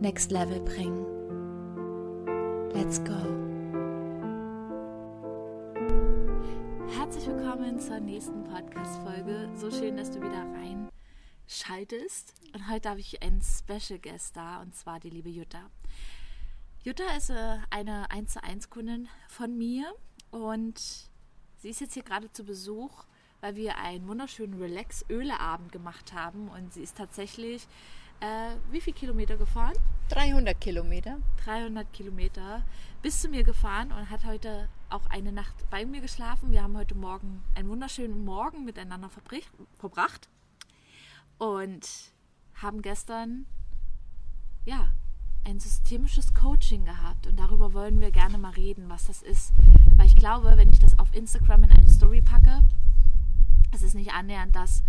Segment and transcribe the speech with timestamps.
[0.00, 1.04] next level bringen.
[2.72, 3.16] Let's go.
[6.94, 9.48] Herzlich willkommen zur nächsten Podcast-Folge.
[9.56, 10.46] So schön, dass du wieder
[11.48, 12.34] reinschaltest.
[12.54, 15.68] Und heute habe ich einen Special Guest da, und zwar die liebe Jutta.
[16.84, 19.92] Jutta ist äh, eine 1 zu 1 Kundin von mir
[20.30, 20.78] und
[21.56, 23.04] sie ist jetzt hier gerade zu Besuch,
[23.40, 27.66] weil wir einen wunderschönen Relax-Öle-Abend gemacht haben und sie ist tatsächlich
[28.20, 29.74] äh, wie viele Kilometer gefahren?
[30.08, 31.18] 300 Kilometer.
[31.44, 32.62] 300 Kilometer
[33.02, 36.50] bis zu mir gefahren und hat heute auch eine Nacht bei mir geschlafen.
[36.50, 39.10] Wir haben heute Morgen einen wunderschönen Morgen miteinander
[39.78, 40.28] verbracht
[41.38, 41.88] und
[42.54, 43.46] haben gestern
[44.64, 44.90] ja
[45.44, 49.52] ein systemisches Coaching gehabt und darüber wollen wir gerne mal reden, was das ist,
[49.96, 52.64] weil ich glaube, wenn ich das auf Instagram in eine Story packe,
[53.72, 54.82] es ist nicht annähernd das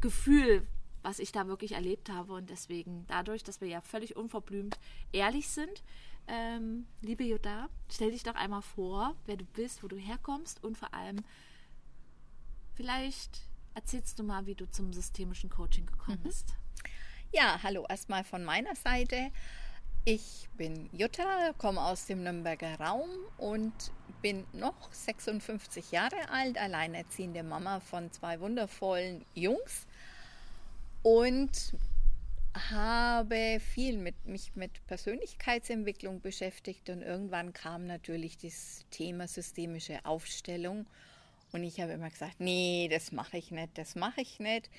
[0.00, 0.66] Gefühl,
[1.04, 2.32] was ich da wirklich erlebt habe.
[2.32, 4.78] Und deswegen, dadurch, dass wir ja völlig unverblümt
[5.12, 5.84] ehrlich sind,
[6.26, 10.78] ähm, liebe Jutta, stell dich doch einmal vor, wer du bist, wo du herkommst und
[10.78, 11.22] vor allem,
[12.74, 13.42] vielleicht
[13.74, 16.24] erzählst du mal, wie du zum systemischen Coaching gekommen mhm.
[16.24, 16.54] bist.
[17.32, 19.30] Ja, hallo erstmal von meiner Seite.
[20.06, 23.08] Ich bin Jutta, komme aus dem Nürnberger Raum
[23.38, 23.72] und
[24.22, 29.86] bin noch 56 Jahre alt, alleinerziehende Mama von zwei wundervollen Jungs
[31.04, 31.74] und
[32.70, 40.86] habe viel mit mich mit Persönlichkeitsentwicklung beschäftigt und irgendwann kam natürlich das Thema systemische Aufstellung
[41.52, 44.70] und ich habe immer gesagt, nee, das mache ich nicht, das mache ich nicht.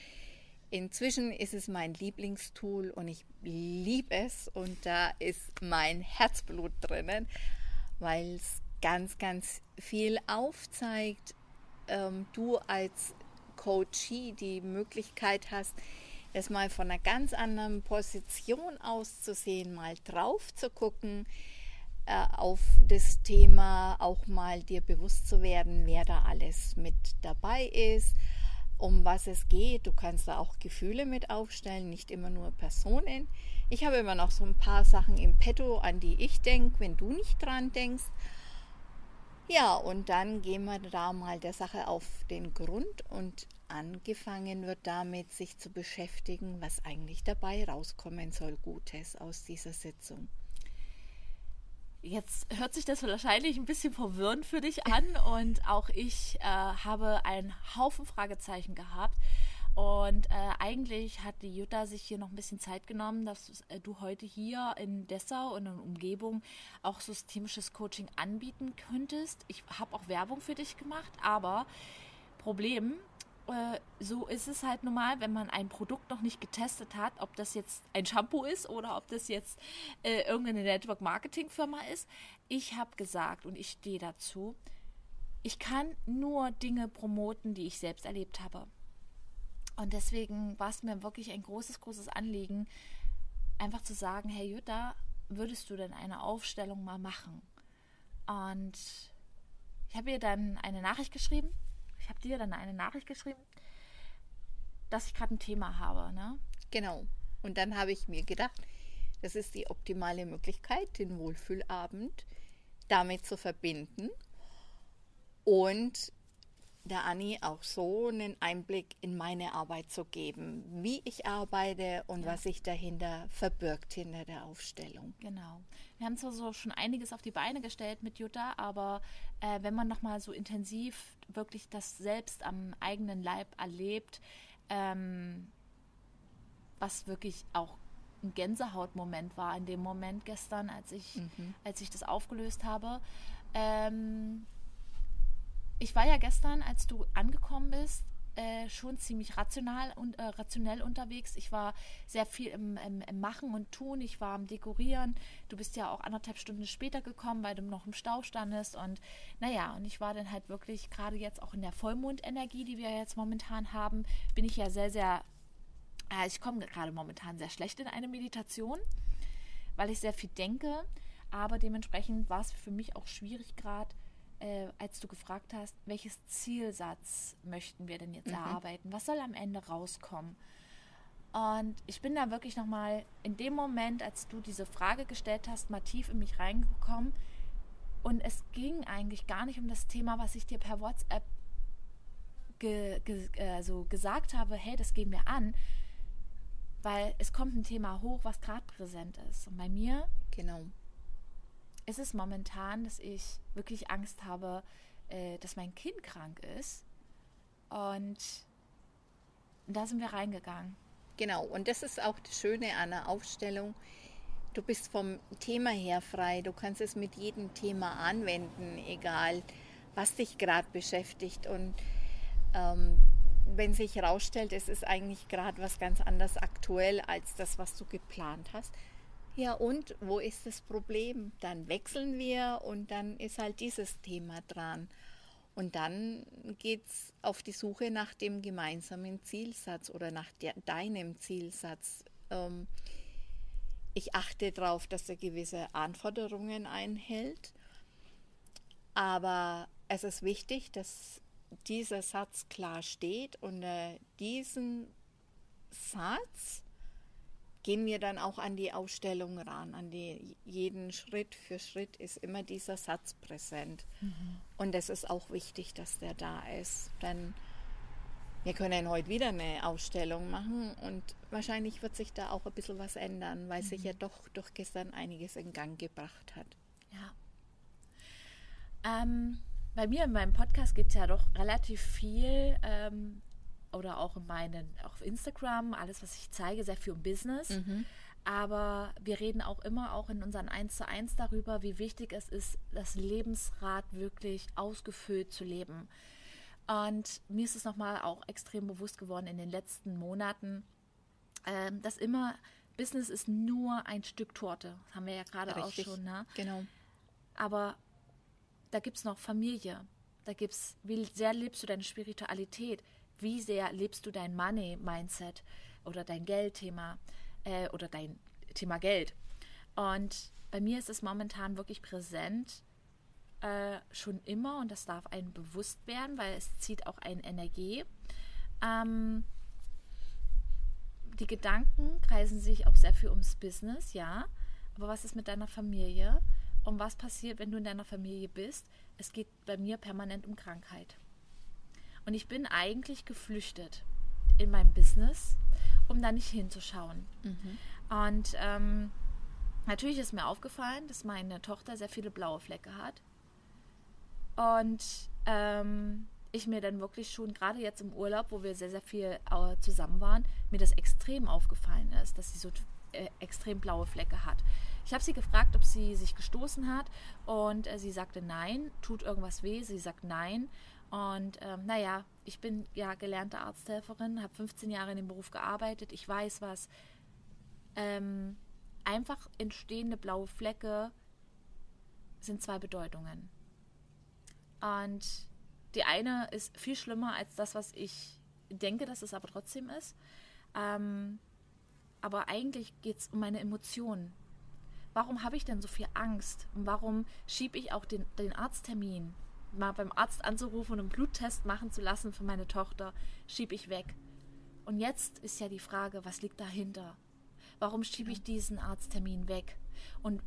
[0.71, 7.27] Inzwischen ist es mein Lieblingstool und ich liebe es und da ist mein Herzblut drinnen,
[7.99, 11.35] weil es ganz, ganz viel aufzeigt.
[11.87, 13.13] Ähm, du als
[13.57, 15.75] Coachie die Möglichkeit hast,
[16.35, 21.25] es mal von einer ganz anderen Position aus zu sehen, mal drauf zu gucken,
[22.05, 27.65] äh, auf das Thema auch mal dir bewusst zu werden, wer da alles mit dabei
[27.67, 28.15] ist,
[28.77, 29.87] um was es geht.
[29.87, 33.29] Du kannst da auch Gefühle mit aufstellen, nicht immer nur Personen.
[33.69, 36.97] Ich habe immer noch so ein paar Sachen im Petto, an die ich denke, wenn
[36.97, 38.03] du nicht dran denkst.
[39.47, 44.79] Ja, und dann gehen wir da mal der Sache auf den Grund und angefangen wird
[44.83, 50.29] damit, sich zu beschäftigen, was eigentlich dabei rauskommen soll, Gutes aus dieser Sitzung.
[52.01, 56.43] Jetzt hört sich das wahrscheinlich ein bisschen verwirrend für dich an und auch ich äh,
[56.43, 59.17] habe einen Haufen Fragezeichen gehabt.
[59.75, 63.81] Und äh, eigentlich hat die Jutta sich hier noch ein bisschen Zeit genommen, dass äh,
[63.81, 66.41] du heute hier in Dessau und in Umgebung
[66.81, 69.43] auch systemisches Coaching anbieten könntest.
[69.49, 71.65] Ich habe auch Werbung für dich gemacht, aber
[72.37, 72.93] Problem,
[73.47, 77.35] äh, so ist es halt normal, wenn man ein Produkt noch nicht getestet hat, ob
[77.35, 79.59] das jetzt ein Shampoo ist oder ob das jetzt
[80.03, 82.07] äh, irgendeine Network-Marketing-Firma ist.
[82.47, 84.55] Ich habe gesagt und ich stehe dazu,
[85.43, 88.67] ich kann nur Dinge promoten, die ich selbst erlebt habe.
[89.75, 92.67] Und deswegen war es mir wirklich ein großes, großes Anliegen,
[93.57, 94.95] einfach zu sagen, hey Jutta,
[95.29, 97.41] würdest du denn eine Aufstellung mal machen?
[98.27, 98.77] Und
[99.89, 101.49] ich habe ihr dann eine Nachricht geschrieben.
[101.99, 103.39] Ich habe dir dann eine Nachricht geschrieben,
[104.89, 106.13] dass ich gerade ein Thema habe.
[106.13, 106.37] Ne?
[106.71, 107.05] Genau.
[107.41, 108.61] Und dann habe ich mir gedacht,
[109.21, 112.25] das ist die optimale Möglichkeit, den Wohlfühlabend
[112.87, 114.09] damit zu verbinden
[115.43, 116.11] und
[116.85, 122.21] der Anni auch so einen Einblick in meine Arbeit zu geben, wie ich arbeite und
[122.21, 122.33] ja.
[122.33, 125.15] was sich dahinter verbirgt hinter der Aufstellung.
[125.19, 125.61] Genau.
[125.97, 129.01] Wir haben zwar so schon einiges auf die Beine gestellt mit Jutta, aber
[129.39, 134.21] äh, wenn man nochmal so intensiv wirklich das selbst am eigenen Leib erlebt,
[134.69, 135.47] ähm,
[136.77, 137.77] was wirklich auch
[138.21, 141.55] ein Gänsehautmoment war in dem Moment gestern, als ich, mhm.
[141.63, 143.01] als ich das aufgelöst habe.
[143.55, 144.45] Ähm,
[145.79, 148.03] ich war ja gestern, als du angekommen bist,
[148.35, 151.37] äh, schon ziemlich rational und äh, rationell unterwegs.
[151.37, 151.73] Ich war
[152.05, 154.01] sehr viel im, im, im, Machen und Tun.
[154.01, 155.15] Ich war am Dekorieren.
[155.47, 158.75] Du bist ja auch anderthalb Stunden später gekommen, weil du noch im Stau standest.
[158.75, 158.99] Und
[159.39, 162.89] naja, und ich war dann halt wirklich gerade jetzt auch in der Vollmondenergie, die wir
[162.89, 165.23] jetzt momentan haben, bin ich ja sehr, sehr.
[166.11, 168.79] Äh, ich komme gerade momentan sehr schlecht in eine Meditation.
[169.75, 170.83] weil ich sehr viel denke,
[171.31, 173.93] aber dementsprechend war es für mich auch schwierig gerade,
[174.39, 178.33] äh, als du gefragt hast, welches Zielsatz möchten wir denn jetzt mhm.
[178.33, 178.91] erarbeiten?
[178.91, 180.35] Was soll am Ende rauskommen?
[181.31, 185.69] Und ich bin da wirklich nochmal in dem Moment, als du diese Frage gestellt hast,
[185.69, 187.13] mal tief in mich reingekommen.
[188.03, 191.23] Und es ging eigentlich gar nicht um das Thema, was ich dir per WhatsApp
[192.59, 195.55] ge, ge, also gesagt habe, hey, das gehen wir an,
[196.83, 199.47] weil es kommt ein Thema hoch, was gerade präsent ist.
[199.47, 200.65] Und bei mir genau.
[201.85, 203.23] Ist es momentan, dass ich
[203.53, 204.63] wirklich Angst habe,
[205.09, 206.83] äh, dass mein Kind krank ist.
[207.69, 208.17] Und
[209.67, 210.75] da sind wir reingegangen.
[211.17, 213.73] Genau, und das ist auch das Schöne an der Aufstellung.
[214.53, 216.41] Du bist vom Thema her frei.
[216.41, 219.43] Du kannst es mit jedem Thema anwenden, egal
[219.95, 221.47] was dich gerade beschäftigt.
[221.47, 221.73] Und
[222.53, 222.99] ähm,
[223.45, 227.85] wenn sich herausstellt, es ist eigentlich gerade was ganz anderes aktuell als das, was du
[227.85, 228.73] geplant hast.
[229.35, 231.33] Ja, und wo ist das Problem?
[231.41, 234.87] Dann wechseln wir und dann ist halt dieses Thema dran.
[235.55, 236.25] Und dann
[236.57, 242.03] geht es auf die Suche nach dem gemeinsamen Zielsatz oder nach der, deinem Zielsatz.
[242.29, 242.67] Ähm,
[243.93, 247.53] ich achte darauf, dass er gewisse Anforderungen einhält.
[248.93, 251.21] Aber es ist wichtig, dass
[251.67, 254.87] dieser Satz klar steht und äh, diesen
[255.71, 256.64] Satz
[257.65, 262.17] gehen wir dann auch an die Ausstellung ran, an die jeden Schritt für Schritt ist
[262.17, 263.85] immer dieser Satz präsent.
[264.01, 264.35] Mhm.
[264.55, 266.91] Und es ist auch wichtig, dass der da ist.
[267.01, 267.33] Denn
[268.43, 271.01] wir können heute wieder eine Ausstellung machen und
[271.31, 273.67] wahrscheinlich wird sich da auch ein bisschen was ändern, weil mhm.
[273.67, 276.45] sich ja doch durch gestern einiges in Gang gebracht hat.
[276.91, 279.01] Ja.
[279.01, 279.39] Ähm,
[279.73, 283.23] bei mir in meinem Podcast geht es ja doch relativ viel ähm,
[283.75, 287.49] oder auch in meinen, auf Instagram, alles, was ich zeige, sehr viel um Business.
[287.49, 287.85] Mhm.
[288.23, 292.27] Aber wir reden auch immer auch in unseren 1 zu 1 darüber, wie wichtig es
[292.27, 295.87] ist, das Lebensrad wirklich ausgefüllt zu leben.
[296.67, 300.63] Und mir ist es nochmal auch extrem bewusst geworden in den letzten Monaten,
[301.45, 302.33] äh, dass immer
[302.77, 304.75] Business ist nur ein Stück Torte.
[304.87, 306.03] Das haben wir ja gerade auch schon.
[306.03, 306.25] Ne?
[306.35, 306.65] Genau.
[307.35, 307.75] Aber
[308.71, 309.85] da gibt es noch Familie.
[310.25, 312.81] Da gibt es, wie sehr lebst du deine Spiritualität?
[313.19, 315.43] Wie sehr lebst du dein Money-Mindset
[315.85, 316.97] oder dein Geldthema
[317.43, 318.19] äh, oder dein
[318.53, 319.13] Thema Geld.
[319.75, 322.63] Und bei mir ist es momentan wirklich präsent,
[323.41, 327.83] äh, schon immer, und das darf einem bewusst werden, weil es zieht auch eine Energie.
[328.63, 329.23] Ähm,
[331.19, 334.25] die Gedanken kreisen sich auch sehr viel ums Business, ja.
[334.75, 336.21] Aber was ist mit deiner Familie?
[336.63, 338.67] Und was passiert, wenn du in deiner Familie bist?
[338.97, 340.97] Es geht bei mir permanent um Krankheit.
[342.05, 343.83] Und ich bin eigentlich geflüchtet
[344.37, 345.37] in meinem Business,
[345.87, 347.05] um da nicht hinzuschauen.
[347.23, 347.57] Mhm.
[347.89, 348.91] Und ähm,
[349.65, 353.01] natürlich ist mir aufgefallen, dass meine Tochter sehr viele blaue Flecke hat.
[354.35, 358.81] Und ähm, ich mir dann wirklich schon, gerade jetzt im Urlaub, wo wir sehr, sehr
[358.81, 362.49] viel äh, zusammen waren, mir das extrem aufgefallen ist, dass sie so
[362.91, 364.43] äh, extrem blaue Flecke hat.
[364.85, 366.85] Ich habe sie gefragt, ob sie sich gestoßen hat
[367.25, 368.71] und äh, sie sagte nein.
[368.81, 369.63] Tut irgendwas weh?
[369.63, 370.49] Sie sagt nein.
[370.89, 375.91] Und ähm, naja, ich bin ja gelernte Arzthelferin, habe 15 Jahre in dem Beruf gearbeitet.
[375.91, 376.69] Ich weiß, was
[377.75, 378.37] ähm,
[378.83, 380.91] einfach entstehende blaue Flecke
[382.19, 383.29] sind zwei Bedeutungen.
[384.61, 385.27] Und
[385.75, 389.95] die eine ist viel schlimmer als das, was ich denke, dass es aber trotzdem ist.
[390.55, 391.19] Ähm,
[392.01, 394.13] aber eigentlich geht es um meine Emotionen.
[394.93, 396.47] Warum habe ich denn so viel Angst?
[396.55, 399.13] Und warum schiebe ich auch den, den Arzttermin?
[399.57, 402.93] Mal beim Arzt anzurufen und einen Bluttest machen zu lassen für meine Tochter,
[403.27, 403.95] schiebe ich weg.
[404.65, 406.95] Und jetzt ist ja die Frage, was liegt dahinter?
[407.59, 409.57] Warum schiebe ich diesen Arzttermin weg?
[410.01, 410.21] Und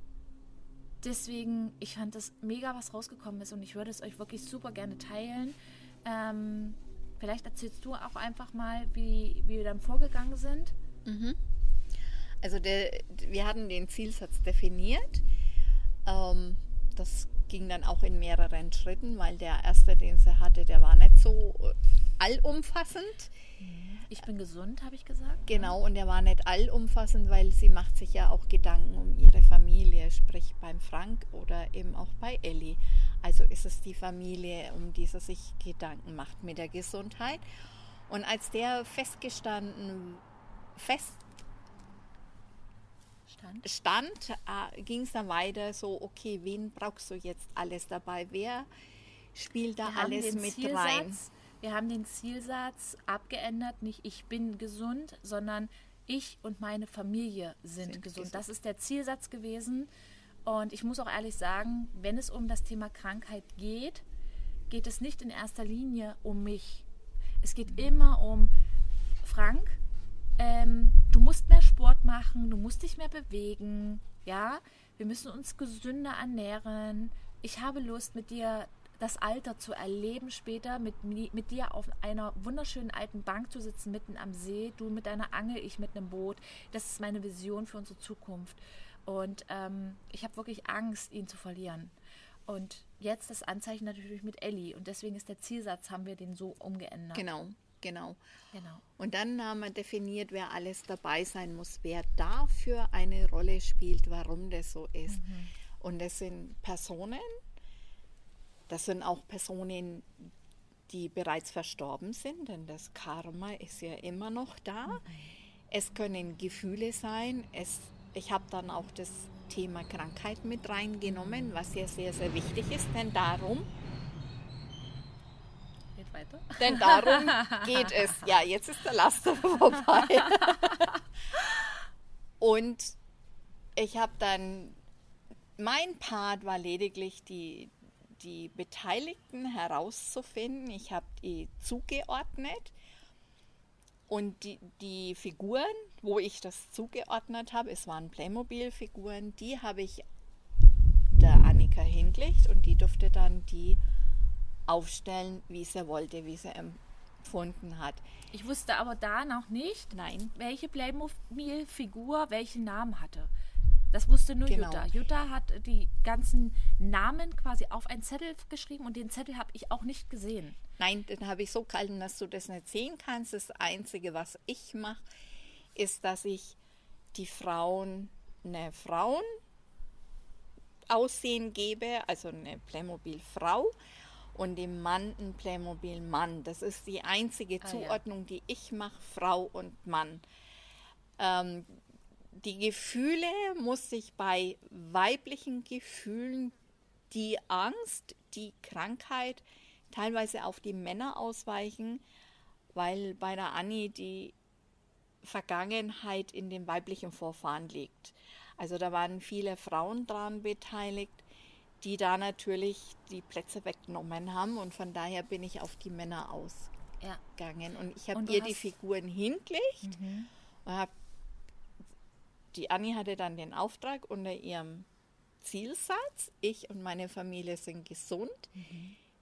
[1.05, 4.73] deswegen, ich fand das mega, was rausgekommen ist und ich würde es euch wirklich super
[4.73, 5.55] gerne teilen.
[6.05, 6.75] Ähm,
[7.19, 10.73] vielleicht erzählst du auch einfach mal, wie, wie wir dann vorgegangen sind.
[11.05, 11.35] Mhm.
[12.43, 12.91] Also der,
[13.29, 15.23] wir hatten den Zielsatz definiert.
[16.07, 16.57] Ähm,
[16.95, 20.97] das ging dann auch in mehreren Schritten, weil der erste, den sie hatte, der war
[20.97, 21.75] nicht so äh,
[22.19, 23.31] allumfassend.
[24.11, 25.47] Ich bin gesund, habe ich gesagt.
[25.47, 29.43] Genau, und der war nicht allumfassend, weil sie macht sich ja auch Gedanken um ihre
[29.43, 32.77] Familie, sprich beim Frank oder eben auch bei Ellie.
[33.23, 37.41] Also ist es die Familie, um die sie sich Gedanken macht mit der Gesundheit.
[38.09, 40.15] Und als der festgestanden,
[40.77, 41.13] fest
[43.29, 48.27] stand, stand äh, ging es dann weiter so, okay, wen brauchst du jetzt alles dabei?
[48.31, 48.65] Wer
[49.35, 51.17] spielt da alles mit Zielsatz, rein?
[51.61, 55.69] Wir haben den Zielsatz abgeändert, nicht ich bin gesund, sondern
[56.07, 58.25] ich und meine Familie sind, Sind gesund.
[58.25, 58.35] gesund.
[58.35, 59.89] Das ist der Zielsatz gewesen.
[60.45, 64.03] Und ich muss auch ehrlich sagen, wenn es um das Thema Krankheit geht,
[64.71, 66.85] geht es nicht in erster Linie um mich.
[67.43, 68.49] Es geht immer um
[69.25, 69.69] Frank,
[70.39, 74.59] ähm, du musst mehr Sport machen, du musst dich mehr bewegen, ja,
[74.97, 77.11] wir müssen uns gesünder ernähren.
[77.43, 78.67] Ich habe Lust, mit dir
[78.99, 83.61] das Alter zu erleben später, mit, mi- mit dir auf einer wunderschönen alten Bank zu
[83.61, 86.37] sitzen, mitten am See, du mit deiner Angel, ich mit einem Boot.
[86.73, 88.57] Das ist meine Vision für unsere Zukunft.
[89.05, 91.91] Und ähm, ich habe wirklich Angst, ihn zu verlieren.
[92.45, 94.75] Und jetzt das Anzeichen natürlich mit Ellie.
[94.77, 97.17] Und deswegen ist der Zielsatz, haben wir den so umgeändert.
[97.17, 97.47] Genau,
[97.81, 98.17] genau.
[98.53, 98.81] Genau.
[98.97, 104.09] Und dann haben wir definiert, wer alles dabei sein muss, wer dafür eine Rolle spielt,
[104.11, 105.21] warum das so ist.
[105.81, 107.19] Und das sind Personen,
[108.69, 110.03] das sind auch Personen,
[110.91, 115.01] die bereits verstorben sind, denn das Karma ist ja immer noch da.
[115.71, 117.45] Es können Gefühle sein.
[117.53, 117.81] Es,
[118.15, 119.11] ich habe dann auch das
[119.51, 123.65] Thema Krankheit mit reingenommen, was ja sehr, sehr wichtig ist, denn darum
[126.19, 126.41] weiter.
[126.61, 127.31] denn darum
[127.65, 128.11] geht es.
[128.27, 130.23] Ja, jetzt ist der Laster vorbei.
[132.39, 132.83] Und
[133.75, 134.75] ich habe dann,
[135.57, 137.71] mein Part war lediglich die,
[138.23, 140.71] die Beteiligten herauszufinden.
[140.71, 142.73] Ich habe die zugeordnet.
[144.09, 145.65] Und die, die Figuren,
[146.01, 150.03] wo ich das zugeordnet habe, es waren Playmobil-Figuren, die habe ich
[151.13, 153.77] der Annika hingelegt und die durfte dann die
[154.69, 157.95] aufstellen, wie sie wollte, wie sie empfunden hat.
[158.33, 163.29] Ich wusste aber da noch nicht, Nein, welche Playmobil-Figur welchen Namen hatte.
[163.91, 164.67] Das wusste nur Genau.
[164.67, 164.87] Jutta.
[164.87, 169.71] Jutta hat die ganzen Namen quasi auf einen Zettel geschrieben und den Zettel habe ich
[169.71, 170.55] auch nicht gesehen.
[170.79, 173.33] nein, den habe ich so gehalten, dass du das nicht sehen kannst.
[173.33, 175.03] Das Einzige, was ich mache,
[175.75, 176.57] ist, dass ich
[177.17, 178.11] die Frauen
[178.45, 179.23] eine Frauen
[180.89, 183.71] Aussehen gebe, also eine Playmobil-Frau
[184.39, 186.45] und dem Mann ein Playmobil-Mann.
[186.45, 187.67] Das ist die einzige Ah, ja.
[187.67, 190.21] Zuordnung, die ich mache, Frau und Mann.
[191.19, 191.67] Ähm,
[192.45, 193.27] die Gefühle
[193.61, 196.53] muss ich bei weiblichen Gefühlen
[197.13, 199.43] die Angst, die Krankheit
[199.91, 202.01] teilweise auf die Männer ausweichen,
[202.75, 204.35] weil bei der Annie die
[205.25, 208.15] Vergangenheit in den weiblichen Vorfahren liegt.
[208.57, 211.25] Also da waren viele Frauen dran beteiligt,
[211.85, 214.59] die da natürlich die Plätze weggenommen haben.
[214.59, 216.29] Und von daher bin ich auf die Männer
[217.03, 217.19] Ja.
[217.37, 217.77] ausgegangen.
[217.77, 219.99] Und ich habe ihr die Figuren hingelegt.
[220.65, 220.93] Und habe
[222.57, 224.85] die Annie hatte dann den Auftrag unter ihrem
[225.43, 228.31] Zielsatz, ich und meine Familie sind gesund,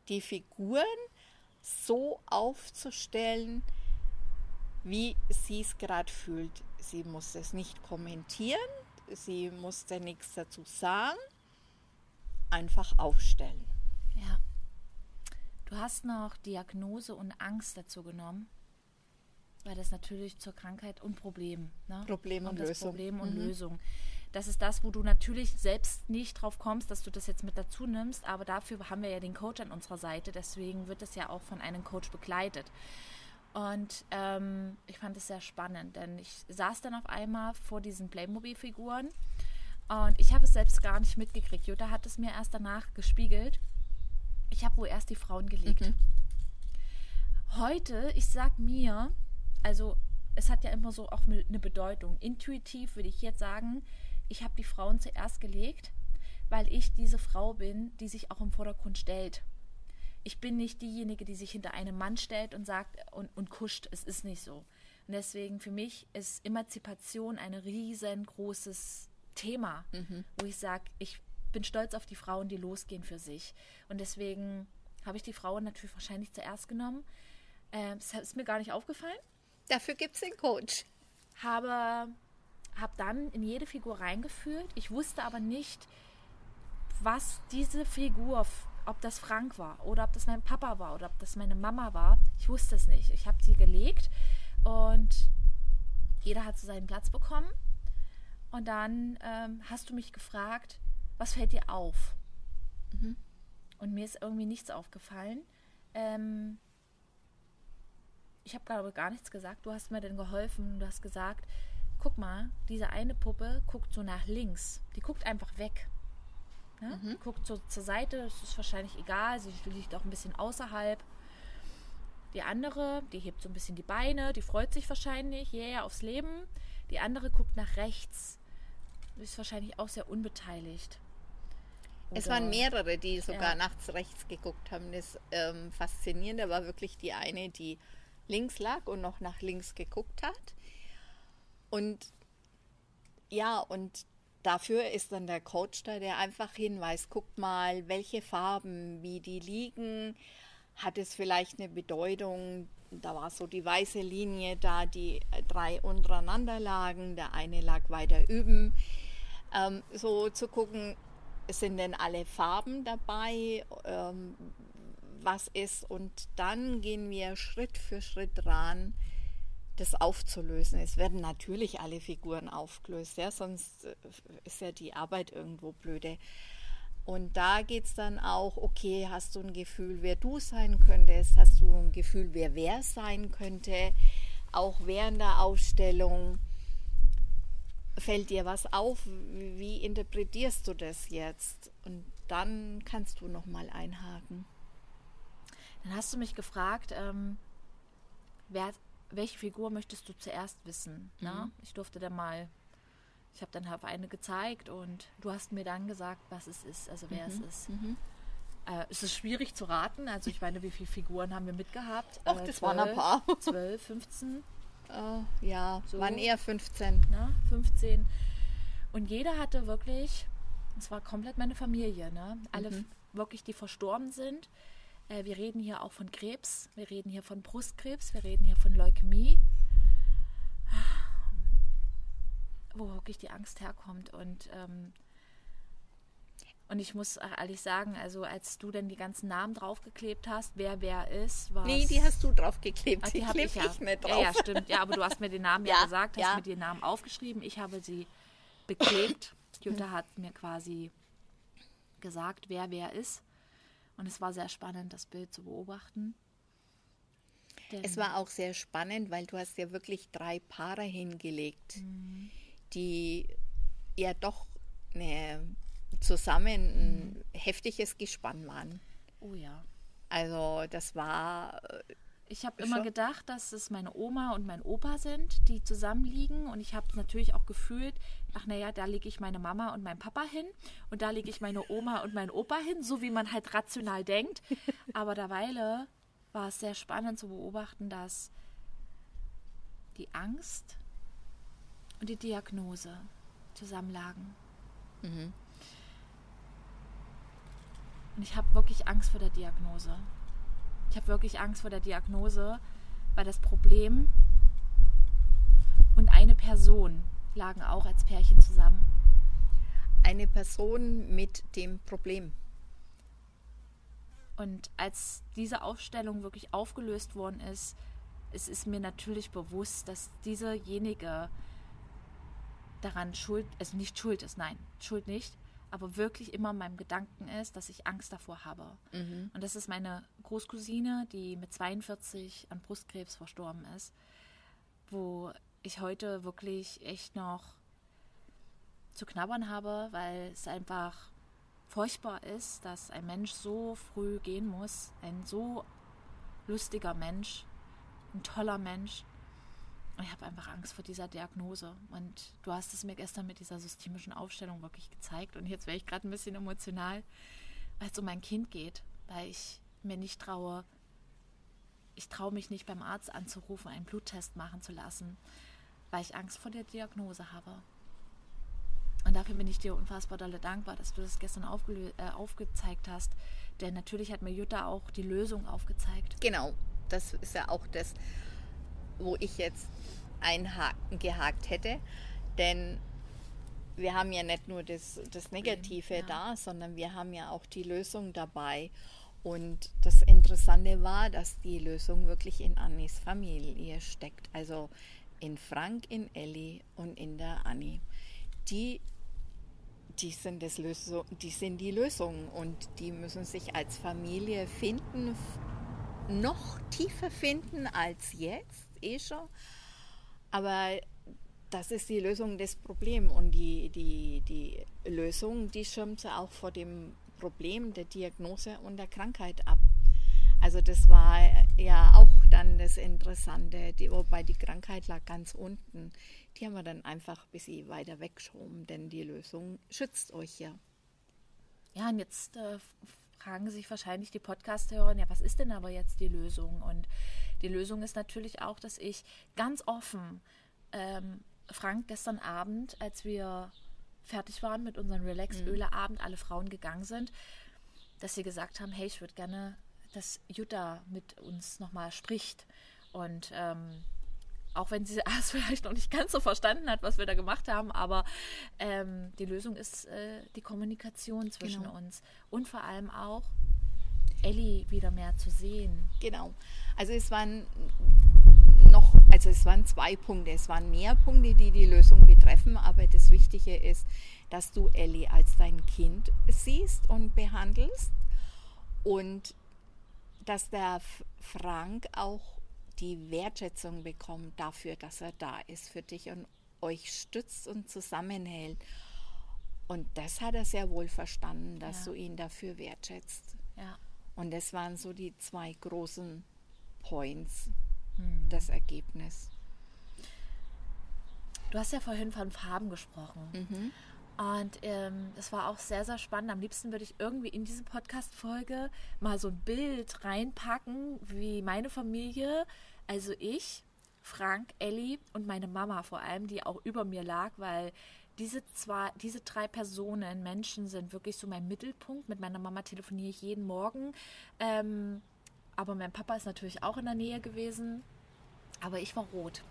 [0.09, 0.85] die Figuren
[1.61, 3.63] so aufzustellen,
[4.85, 6.63] wie sie es gerade fühlt.
[6.79, 8.59] Sie muss es nicht kommentieren,
[9.13, 11.19] sie musste nichts dazu sagen,
[12.51, 13.65] einfach aufstellen.
[14.15, 14.41] Ja.
[15.67, 18.49] Du hast noch Diagnose und Angst dazu genommen,
[19.65, 21.71] weil das natürlich zur Krankheit und Problem.
[21.89, 22.05] Ne?
[22.07, 22.89] Problem und das Lösung.
[22.91, 23.41] Problem und Mhm.
[23.41, 23.81] Lösung.
[24.33, 27.57] Das ist das, wo du natürlich selbst nicht drauf kommst, dass du das jetzt mit
[27.57, 31.15] dazu nimmst, aber dafür haben wir ja den Coach an unserer Seite, deswegen wird das
[31.15, 32.71] ja auch von einem Coach begleitet.
[33.55, 38.11] Und ähm, ich fand es sehr spannend, denn ich saß dann auf einmal vor diesen
[38.11, 39.09] Playmobil-Figuren
[39.89, 41.67] und ich habe es selbst gar nicht mitgekriegt.
[41.67, 43.61] Jutta hat es mir erst danach gespiegelt.
[44.51, 45.81] Ich habe wohl erst die Frauen gelegt.
[45.81, 45.95] Mhm.
[47.57, 49.13] Heute, ich sag mir,
[49.63, 49.97] also
[50.35, 52.17] es hat ja immer so auch eine Bedeutung.
[52.19, 53.83] Intuitiv würde ich jetzt sagen,
[54.29, 55.93] ich habe die Frauen zuerst gelegt,
[56.49, 59.43] weil ich diese Frau bin, die sich auch im Vordergrund stellt.
[60.25, 63.89] Ich bin nicht diejenige, die sich hinter einem Mann stellt und sagt und, und kuscht.
[63.93, 64.65] Es ist nicht so.
[65.07, 69.85] Und deswegen für mich ist Emanzipation ein riesengroßes Thema,
[70.39, 71.21] wo ich sage, ich
[71.53, 73.55] bin stolz auf die Frauen, die losgehen für sich.
[73.89, 74.67] Und deswegen
[75.05, 77.05] habe ich die Frauen natürlich wahrscheinlich zuerst genommen.
[77.73, 79.19] Ähm, das ist mir gar nicht aufgefallen.
[79.69, 80.85] Dafür gibt es den Coach.
[81.43, 82.09] Habe,
[82.77, 84.67] habe dann in jede Figur reingefühlt.
[84.75, 85.87] Ich wusste aber nicht,
[87.01, 88.47] was diese Figur,
[88.87, 91.95] ob das Frank war oder ob das mein Papa war oder ob das meine Mama
[91.95, 92.19] war.
[92.39, 93.11] Ich wusste es nicht.
[93.11, 94.11] Ich habe sie gelegt
[94.65, 95.31] und
[96.21, 97.49] jeder hat so seinen Platz bekommen.
[98.57, 100.79] Und dann ähm, hast du mich gefragt,
[101.19, 102.15] was fällt dir auf?
[103.79, 105.43] Und mir ist irgendwie nichts aufgefallen.
[105.93, 106.57] Ähm,
[108.45, 109.67] ich habe glaube gar nichts gesagt.
[109.67, 110.79] Du hast mir dann geholfen.
[110.79, 111.47] Du hast gesagt,
[111.99, 114.81] guck mal, diese eine Puppe guckt so nach links.
[114.95, 115.91] Die guckt einfach weg.
[116.81, 116.99] Ne?
[117.03, 118.23] Die guckt so zur Seite.
[118.23, 119.39] Das ist wahrscheinlich egal.
[119.39, 121.03] Sie liegt auch ein bisschen außerhalb.
[122.33, 126.03] Die andere, die hebt so ein bisschen die Beine, die freut sich wahrscheinlich, yeah, aufs
[126.03, 126.47] Leben.
[126.91, 128.39] Die andere guckt nach rechts,
[129.19, 130.99] ist wahrscheinlich auch sehr unbeteiligt.
[132.11, 133.55] Oder es waren mehrere, die sogar ja.
[133.55, 134.93] nachts rechts geguckt haben.
[134.93, 137.79] Das ähm, Faszinierende war wirklich die eine, die
[138.29, 140.55] links lag und noch nach links geguckt hat.
[141.71, 142.07] Und
[143.29, 144.07] ja, und
[144.43, 149.41] dafür ist dann der Coach da, der einfach hinweist, guckt mal, welche Farben, wie die
[149.41, 150.17] liegen,
[150.77, 152.69] hat es vielleicht eine Bedeutung.
[152.93, 158.29] Da war so die weiße Linie da, die drei untereinander lagen, der eine lag weiter
[158.29, 158.75] üben.
[159.55, 160.97] Ähm, so zu gucken,
[161.51, 164.37] sind denn alle Farben dabei, ähm,
[165.23, 165.89] was ist.
[165.89, 168.95] Und dann gehen wir Schritt für Schritt ran,
[169.77, 170.81] das aufzulösen.
[170.81, 173.95] Es werden natürlich alle Figuren aufgelöst, ja, sonst äh,
[174.45, 176.19] ist ja die Arbeit irgendwo blöde.
[177.05, 181.37] Und da geht es dann auch, okay, hast du ein Gefühl, wer du sein könntest?
[181.37, 183.93] Hast du ein Gefühl, wer wer sein könnte?
[184.51, 186.41] Auch während der Ausstellung
[187.99, 189.01] fällt dir was auf?
[189.07, 191.71] Wie interpretierst du das jetzt?
[191.85, 194.45] Und dann kannst du noch mal einhaken.
[195.85, 197.39] Dann hast du mich gefragt, ähm,
[198.49, 198.73] wer,
[199.11, 201.11] welche Figur möchtest du zuerst wissen?
[201.21, 201.53] Mhm.
[201.63, 202.49] Ich durfte dann mal,
[203.35, 207.07] ich habe dann eine gezeigt und du hast mir dann gesagt, was es ist, also
[207.11, 207.33] wer mhm.
[207.33, 207.69] es ist.
[207.69, 207.97] Mhm.
[208.67, 212.21] Äh, es ist schwierig zu raten, also ich meine, wie viele Figuren haben wir mitgehabt?
[212.25, 213.23] Ach, äh, das 12, waren ein paar.
[213.41, 214.45] 12, 15?
[214.91, 215.99] Äh, ja, so.
[215.99, 217.01] waren eher 15.
[217.11, 217.35] Ne?
[217.49, 218.07] 15.
[218.93, 220.27] Und jeder hatte wirklich,
[220.79, 222.39] es war komplett meine Familie, ne?
[222.53, 222.85] alle mhm.
[223.13, 224.49] wirklich, die verstorben sind.
[225.09, 228.57] Äh, wir reden hier auch von Krebs, wir reden hier von Brustkrebs, wir reden hier
[228.57, 229.39] von Leukämie,
[232.75, 234.13] wo wirklich die Angst herkommt.
[234.13, 234.93] Und, ähm,
[236.69, 240.81] und ich muss ehrlich sagen, also als du dann die ganzen Namen draufgeklebt hast, wer
[240.81, 241.65] wer ist, war.
[241.65, 243.03] Nee, die hast du draufgeklebt.
[243.05, 243.63] Ach, die, die habe ich, ja.
[243.63, 244.11] nicht drauf.
[244.11, 244.69] Ja, ja, stimmt.
[244.69, 246.35] Ja, aber du hast mir den Namen ja, ja gesagt, hast ja.
[246.35, 247.43] mir den Namen aufgeschrieben.
[247.43, 248.07] Ich habe sie
[248.67, 249.35] beklebt.
[249.63, 250.91] Jutta hat mir quasi
[252.01, 253.23] gesagt, wer wer ist.
[253.97, 256.15] Und es war sehr spannend, das Bild zu beobachten.
[257.83, 262.31] es war auch sehr spannend, weil du hast ja wirklich drei Paare hingelegt, mhm.
[262.75, 263.27] die
[263.97, 264.47] ja doch
[264.95, 265.41] ne,
[266.01, 267.25] zusammen ein mhm.
[267.33, 268.81] heftiges Gespann waren.
[269.21, 269.65] Oh ja.
[270.09, 271.95] Also das war äh,
[272.29, 276.49] ich habe immer gedacht, dass es meine Oma und mein Opa sind, die zusammenliegen.
[276.49, 277.95] Und ich habe natürlich auch gefühlt,
[278.35, 280.47] ach naja, da lege ich meine Mama und meinen Papa hin
[280.91, 284.03] und da lege ich meine Oma und meinen Opa hin, so wie man halt rational
[284.03, 284.43] denkt.
[284.93, 285.87] Aber derweile
[286.33, 288.33] war es sehr spannend zu beobachten, dass
[289.97, 290.77] die Angst
[292.01, 292.99] und die Diagnose
[293.55, 294.35] zusammenlagen.
[295.03, 295.33] Mhm.
[298.17, 299.95] Und ich habe wirklich Angst vor der Diagnose.
[300.91, 302.59] Ich habe wirklich Angst vor der Diagnose,
[303.15, 304.09] weil das Problem
[305.97, 307.03] und eine Person
[307.35, 308.81] lagen auch als Pärchen zusammen.
[310.03, 312.33] Eine Person mit dem Problem.
[314.37, 317.77] Und als diese Aufstellung wirklich aufgelöst worden ist,
[318.33, 321.31] es ist mir natürlich bewusst, dass dieserjenige
[322.83, 325.33] daran schuld, also nicht schuld ist, nein, schuld nicht,
[325.77, 328.79] aber wirklich immer in meinem Gedanken ist, dass ich Angst davor habe.
[328.93, 329.31] Mhm.
[329.35, 333.93] Und das ist meine Großcousine, die mit 42 an Brustkrebs verstorben ist,
[334.89, 337.57] wo ich heute wirklich echt noch
[338.95, 341.11] zu knabbern habe, weil es einfach
[341.69, 345.67] furchtbar ist, dass ein Mensch so früh gehen muss, ein so
[346.47, 347.45] lustiger Mensch,
[348.15, 349.05] ein toller Mensch,
[350.03, 351.75] ich habe einfach Angst vor dieser Diagnose.
[351.91, 355.37] Und du hast es mir gestern mit dieser systemischen Aufstellung wirklich gezeigt.
[355.37, 357.03] Und jetzt wäre ich gerade ein bisschen emotional,
[357.79, 360.65] weil es um mein Kind geht, weil ich mir nicht traue,
[361.95, 365.17] ich traue mich nicht beim Arzt anzurufen, einen Bluttest machen zu lassen,
[365.91, 367.55] weil ich Angst vor der Diagnose habe.
[369.07, 373.13] Und dafür bin ich dir unfassbar dolle dankbar, dass du das gestern äh, aufgezeigt hast.
[373.61, 376.21] Denn natürlich hat mir Jutta auch die Lösung aufgezeigt.
[376.21, 376.53] Genau,
[376.89, 377.95] das ist ja auch das,
[378.99, 379.67] wo ich jetzt
[380.21, 381.79] eingehakt hätte.
[382.39, 382.79] Denn
[383.77, 386.03] wir haben ja nicht nur das, das Negative ja.
[386.03, 388.71] da, sondern wir haben ja auch die Lösung dabei.
[389.23, 394.29] Und das Interessante war, dass die Lösung wirklich in Annis Familie steckt.
[394.33, 394.71] Also
[395.21, 397.81] in Frank, in Ellie und in der Annie.
[398.51, 398.81] Die,
[399.99, 405.17] die, sind das Lösung, die sind die Lösung und die müssen sich als Familie finden,
[406.09, 409.29] noch tiefer finden als jetzt eh schon.
[410.31, 410.79] Aber
[411.51, 416.31] das ist die Lösung des Problems und die, die, die Lösung, die schirmt sie auch
[416.31, 419.59] vor dem Problem der Diagnose und der Krankheit ab.
[420.43, 421.19] Also das war
[421.57, 425.93] ja auch dann das Interessante, die, wobei die Krankheit lag ganz unten.
[426.37, 430.53] Die haben wir dann einfach ein bisschen weiter weggeschoben, denn die Lösung schützt euch ja.
[431.75, 432.59] Ja, und jetzt äh,
[433.27, 436.63] fragen sich wahrscheinlich die Podcast-Hörer, ja, was ist denn aber jetzt die Lösung?
[436.63, 436.87] Und
[437.43, 440.21] die Lösung ist natürlich auch, dass ich ganz offen
[440.71, 443.51] ähm, Frank gestern Abend, als wir
[444.05, 447.11] fertig waren mit unserem Relax-Öle-Abend, alle Frauen gegangen sind,
[447.99, 449.57] dass sie gesagt haben, hey, ich würde gerne,
[449.93, 452.47] dass Jutta mit uns nochmal spricht.
[452.93, 453.83] Und ähm,
[454.57, 457.49] auch wenn sie es vielleicht noch nicht ganz so verstanden hat, was wir da gemacht
[457.49, 458.05] haben, aber
[458.59, 461.77] ähm, die Lösung ist äh, die Kommunikation zwischen genau.
[461.77, 463.23] uns und vor allem auch
[464.23, 465.89] Ellie wieder mehr zu sehen.
[466.01, 466.33] Genau.
[466.77, 467.47] Also es waren
[468.71, 472.87] noch, also es waren zwei Punkte, es waren mehr Punkte, die die Lösung betreffen, aber
[472.87, 473.87] das Wichtige ist,
[474.31, 477.93] dass du Ellie als dein Kind siehst und behandelst
[478.83, 479.35] und
[480.25, 480.81] dass der
[481.21, 482.36] Frank auch
[482.79, 486.27] die Wertschätzung bekommt dafür, dass er da ist für dich und
[486.61, 488.59] euch stützt und zusammenhält.
[489.69, 491.93] Und das hat er sehr wohl verstanden, dass ja.
[491.93, 493.35] du ihn dafür wertschätzt.
[493.57, 493.79] Ja.
[494.15, 496.25] Und das waren so die zwei großen
[496.83, 497.51] Points,
[497.97, 498.29] hm.
[498.29, 499.31] das Ergebnis.
[501.51, 503.29] Du hast ja vorhin von Farben gesprochen.
[503.33, 503.73] Mhm.
[504.19, 506.31] Und ähm, war auch sehr, sehr spannend.
[506.31, 511.69] Am liebsten würde ich irgendwie in diese Podcast-Folge mal so ein Bild reinpacken, wie meine
[511.69, 512.47] Familie,
[512.87, 513.63] also ich,
[514.01, 517.73] Frank, Ellie und meine Mama vor allem, die auch über mir lag, weil
[518.19, 522.09] diese zwei, diese drei Personen, Menschen sind wirklich so mein Mittelpunkt.
[522.09, 523.93] Mit meiner Mama telefoniere ich jeden Morgen.
[524.39, 525.03] Ähm,
[525.57, 527.83] aber mein Papa ist natürlich auch in der Nähe gewesen.
[528.61, 529.43] Aber ich war rot.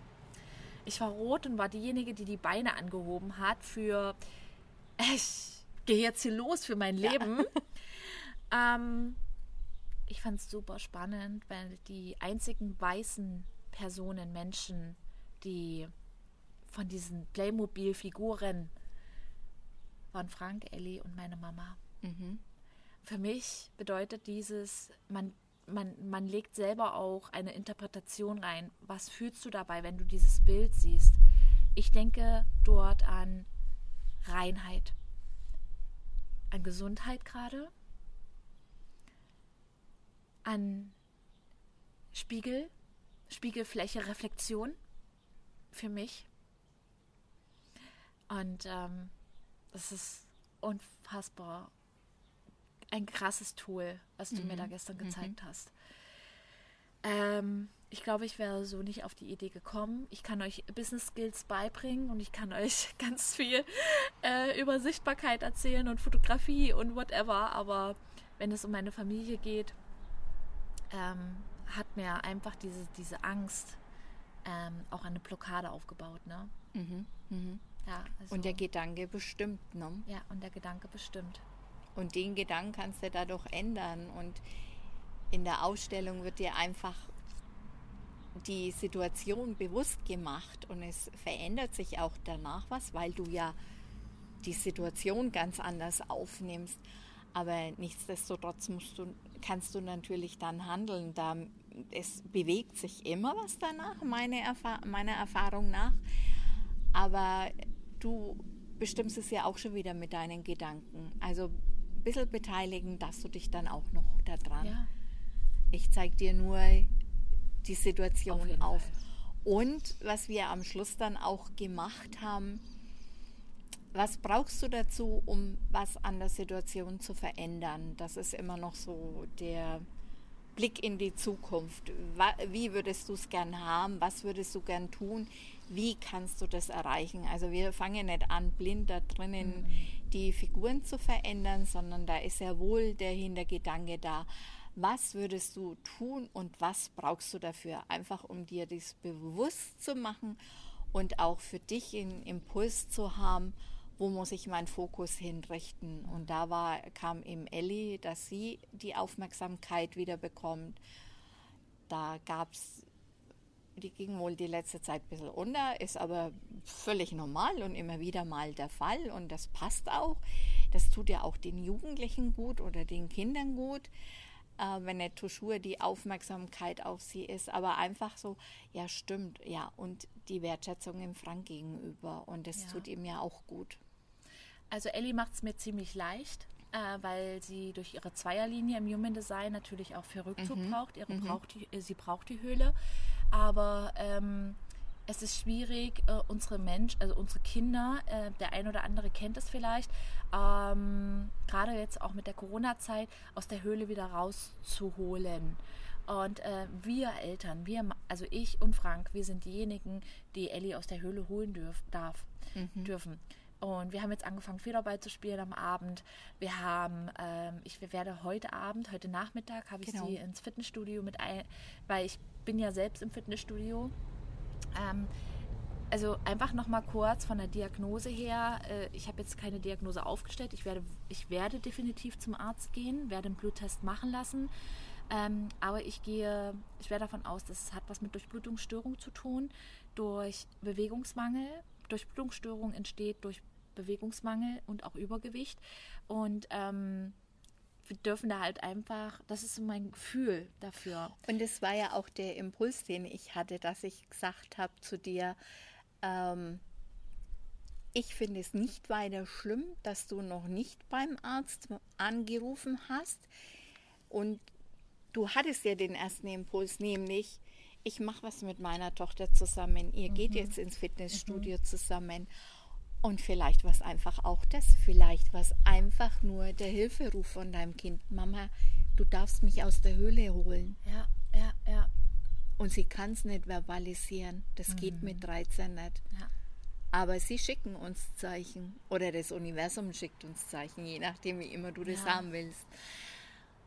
[0.85, 4.15] Ich war rot und war diejenige, die die Beine angehoben hat für
[4.97, 7.39] ich gehe jetzt hier los für mein Leben.
[8.51, 8.75] Ja.
[8.75, 9.15] ähm,
[10.07, 14.95] ich fand es super spannend, weil die einzigen weißen Personen, Menschen,
[15.43, 15.87] die
[16.71, 18.69] von diesen Playmobil-Figuren
[20.11, 21.77] waren Frank, Ellie und meine Mama.
[22.01, 22.39] Mhm.
[23.03, 25.33] Für mich bedeutet dieses, man,
[25.67, 28.71] man, man legt selber auch eine Interpretation rein.
[28.81, 31.15] Was fühlst du dabei, wenn du dieses Bild siehst?
[31.75, 33.45] Ich denke dort an
[34.27, 34.93] Reinheit,
[36.51, 37.69] an Gesundheit gerade,
[40.43, 40.93] an
[42.13, 42.69] Spiegel,
[43.29, 44.73] Spiegelfläche, Reflexion
[45.71, 46.25] für mich.
[48.29, 49.09] Und ähm,
[49.71, 50.25] das ist
[50.61, 51.69] unfassbar
[52.91, 54.47] ein krasses Tool, was du mhm.
[54.47, 55.05] mir da gestern mhm.
[55.05, 55.45] gezeigt mhm.
[55.47, 55.71] hast.
[57.03, 60.05] Ähm, ich glaube, ich wäre so nicht auf die Idee gekommen.
[60.09, 63.63] Ich kann euch Business Skills beibringen und ich kann euch ganz viel
[64.21, 67.53] äh, über Sichtbarkeit erzählen und Fotografie und whatever.
[67.53, 67.95] Aber
[68.37, 69.73] wenn es um meine Familie geht,
[70.91, 73.77] ähm, hat mir einfach diese, diese Angst
[74.43, 76.19] ähm, auch eine Blockade aufgebaut.
[76.27, 76.49] Ne?
[76.73, 77.57] Mhm, mh.
[77.87, 79.73] ja, also, und der Gedanke bestimmt.
[79.73, 79.89] Ne?
[80.07, 81.39] Ja, und der Gedanke bestimmt.
[81.95, 84.09] Und den Gedanken kannst du dadurch ändern.
[84.09, 84.41] Und
[85.31, 86.95] in der Ausstellung wird dir einfach
[88.47, 93.53] die Situation bewusst gemacht und es verändert sich auch danach was, weil du ja
[94.45, 96.77] die Situation ganz anders aufnimmst.
[97.33, 101.13] Aber nichtsdestotrotz musst du, kannst du natürlich dann handeln.
[101.13, 101.35] Da,
[101.91, 105.93] es bewegt sich immer was danach, meine Erfa meiner Erfahrung nach.
[106.93, 107.49] Aber
[107.99, 108.37] du
[108.79, 111.11] bestimmst es ja auch schon wieder mit deinen Gedanken.
[111.19, 114.65] Also ein bisschen beteiligen, dass du dich dann auch noch daran.
[114.67, 114.87] Ja.
[115.71, 116.59] Ich zeige dir nur
[117.67, 118.75] die Situation auf.
[118.75, 118.83] auf.
[119.43, 122.59] Und was wir am Schluss dann auch gemacht haben,
[123.93, 127.95] was brauchst du dazu, um was an der Situation zu verändern?
[127.97, 129.79] Das ist immer noch so der
[130.55, 131.91] Blick in die Zukunft.
[132.49, 134.01] Wie würdest du es gern haben?
[134.01, 135.27] Was würdest du gern tun?
[135.69, 137.25] Wie kannst du das erreichen?
[137.31, 140.09] Also wir fangen nicht an, blind da drinnen mhm.
[140.11, 144.25] die Figuren zu verändern, sondern da ist ja wohl der Hintergedanke da
[144.75, 147.83] was würdest du tun und was brauchst du dafür?
[147.87, 150.37] Einfach um dir das bewusst zu machen
[150.91, 153.53] und auch für dich einen Impuls zu haben,
[153.97, 156.03] wo muss ich meinen Fokus hinrichten?
[156.05, 160.79] Und da war, kam eben Ellie, dass sie die Aufmerksamkeit wieder bekommt.
[161.87, 162.85] Da gab es,
[163.77, 166.31] die ging wohl die letzte Zeit ein bisschen unter, ist aber
[166.65, 170.17] völlig normal und immer wieder mal der Fall und das passt auch.
[170.73, 173.89] Das tut ja auch den Jugendlichen gut oder den Kindern gut
[174.57, 178.37] äh, wenn nicht Tuschur die Aufmerksamkeit auf sie ist, aber einfach so,
[178.73, 182.69] ja stimmt, ja, und die Wertschätzung im Frank gegenüber und das ja.
[182.71, 183.77] tut ihm ja auch gut.
[184.69, 186.47] Also Ellie macht es mir ziemlich leicht.
[186.71, 190.71] äh, weil sie durch ihre Zweierlinie im Human Design natürlich auch für Rückzug Mhm.
[190.71, 190.97] braucht.
[190.97, 191.21] Mhm.
[191.21, 192.73] braucht die, äh, sie braucht die Höhle.
[193.31, 194.55] Aber ähm,
[195.07, 199.37] es ist schwierig, äh, unsere Mensch, also unsere Kinder, äh, der ein oder andere kennt
[199.37, 199.89] es vielleicht,
[200.33, 205.57] ähm, gerade jetzt auch mit der Corona-Zeit, aus der Höhle wieder rauszuholen.
[206.07, 210.01] Und äh, wir Eltern, wir, also ich und Frank, wir sind diejenigen,
[210.35, 212.23] die Ellie aus der Höhle holen dürf, darf,
[212.75, 213.19] dürfen.
[213.59, 216.03] Und wir haben jetzt angefangen, Federball zu spielen am Abend.
[216.39, 220.05] Wir haben, ähm, ich werde heute Abend, heute Nachmittag, habe ich Genau.
[220.05, 221.43] sie ins Fitnessstudio mit ein,
[221.87, 223.89] weil ich bin ja selbst im Fitnessstudio.
[224.79, 225.07] Ähm,
[225.91, 228.59] also einfach noch mal kurz von der Diagnose her.
[228.69, 230.53] Äh, ich habe jetzt keine Diagnose aufgestellt.
[230.53, 234.49] Ich werde, ich werde definitiv zum Arzt gehen, werde einen Bluttest machen lassen.
[235.09, 239.11] Ähm, aber ich gehe, ich werde davon aus, dass es hat was mit Durchblutungsstörung zu
[239.11, 239.49] tun,
[239.93, 241.47] durch Bewegungsmangel.
[241.89, 243.41] Durchblutungsstörung entsteht durch
[243.75, 245.59] Bewegungsmangel und auch Übergewicht.
[246.07, 247.13] Und ähm,
[247.87, 251.15] wir dürfen da halt einfach, das ist so mein Gefühl dafür.
[251.27, 254.97] Und es war ja auch der Impuls, den ich hatte, dass ich gesagt habe zu
[254.97, 255.35] dir,
[256.01, 256.59] ähm,
[257.93, 263.19] ich finde es nicht weiter schlimm, dass du noch nicht beim Arzt angerufen hast.
[264.09, 264.39] Und
[265.13, 267.39] du hattest ja den ersten Impuls, nämlich,
[267.83, 269.93] ich mache was mit meiner Tochter zusammen.
[269.93, 272.27] Ihr geht jetzt ins Fitnessstudio zusammen.
[273.05, 277.51] Und vielleicht war es einfach auch das, vielleicht war es einfach nur der Hilferuf von
[277.53, 277.99] deinem Kind.
[278.09, 278.49] Mama,
[278.95, 280.75] du darfst mich aus der Höhle holen.
[280.85, 281.07] Ja,
[281.39, 281.87] ja, ja.
[282.57, 284.43] Und sie kann es nicht verbalisieren.
[284.55, 286.01] Das geht mit 13 nicht.
[286.19, 286.27] ja.
[286.91, 288.79] Aber sie schicken uns Zeichen.
[288.89, 292.15] Oder das Universum schickt uns Zeichen, je nachdem, wie immer du das Ja.
[292.15, 292.65] haben willst.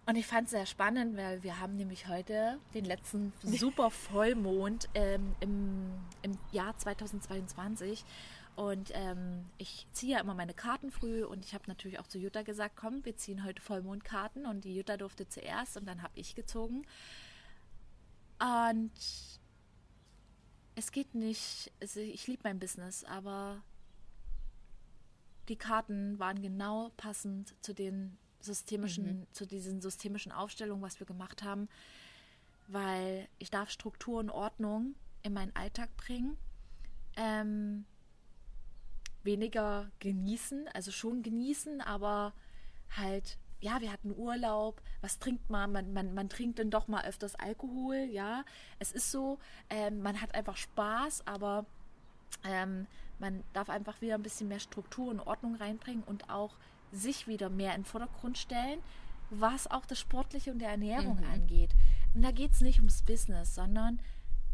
[0.07, 4.89] Und ich fand es sehr spannend, weil wir haben nämlich heute den letzten super Vollmond
[4.95, 8.05] ähm, im, im Jahr 2022.
[8.59, 12.19] Und ähm, ich ziehe ja immer meine Karten früh und ich habe natürlich auch zu
[12.19, 16.19] Jutta gesagt, komm, wir ziehen heute Vollmondkarten und die Jutta durfte zuerst und dann habe
[16.19, 16.85] ich gezogen.
[18.41, 18.91] Und
[20.75, 23.63] es geht nicht, also ich liebe mein Business, aber
[25.49, 31.45] die Karten waren genau passend zu den systemischen, zu diesen systemischen Aufstellungen, was wir gemacht
[31.45, 31.69] haben,
[32.67, 36.37] weil ich darf Struktur und Ordnung in meinen Alltag bringen.
[37.15, 37.85] Ähm,
[39.29, 42.33] weniger genießen, also schon genießen, aber
[42.97, 45.71] halt, ja, wir hatten Urlaub, was trinkt man?
[45.71, 48.45] Man, man, man trinkt dann doch mal öfters Alkohol, ja.
[48.79, 49.39] Es ist so,
[49.69, 51.67] ähm, man hat einfach Spaß, aber
[52.43, 52.87] ähm,
[53.19, 56.57] man darf einfach wieder ein bisschen mehr Struktur und Ordnung reinbringen und auch
[56.91, 58.81] sich wieder mehr in den Vordergrund stellen,
[59.29, 61.75] was auch das Sportliche und der Ernährung angeht.
[62.15, 64.01] Und da geht es nicht ums Business, sondern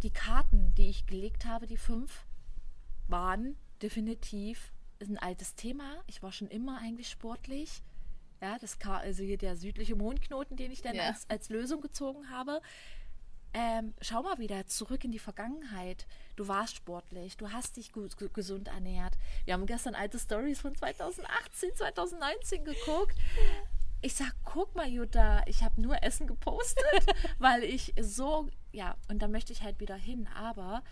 [0.03, 2.27] die Karten, die ich gelegt habe, die fünf,
[3.07, 5.97] waren definitiv ein altes Thema.
[6.07, 7.83] Ich war schon immer eigentlich sportlich.
[8.41, 11.05] Ja, das Ka also hier der südliche Mondknoten, den ich dann Ja.
[11.09, 12.61] als, als Lösung gezogen habe.
[13.57, 16.07] Ähm, schau mal wieder zurück in die Vergangenheit.
[16.35, 19.15] Du warst sportlich, du hast dich gut, gu- gesund ernährt.
[19.45, 23.17] Wir haben gestern alte Stories von 2018, 2019 geguckt.
[24.03, 26.85] Ich sag, guck mal, Jutta, ich habe nur Essen gepostet,
[27.39, 30.83] weil ich so, ja, und da möchte ich halt wieder hin, aber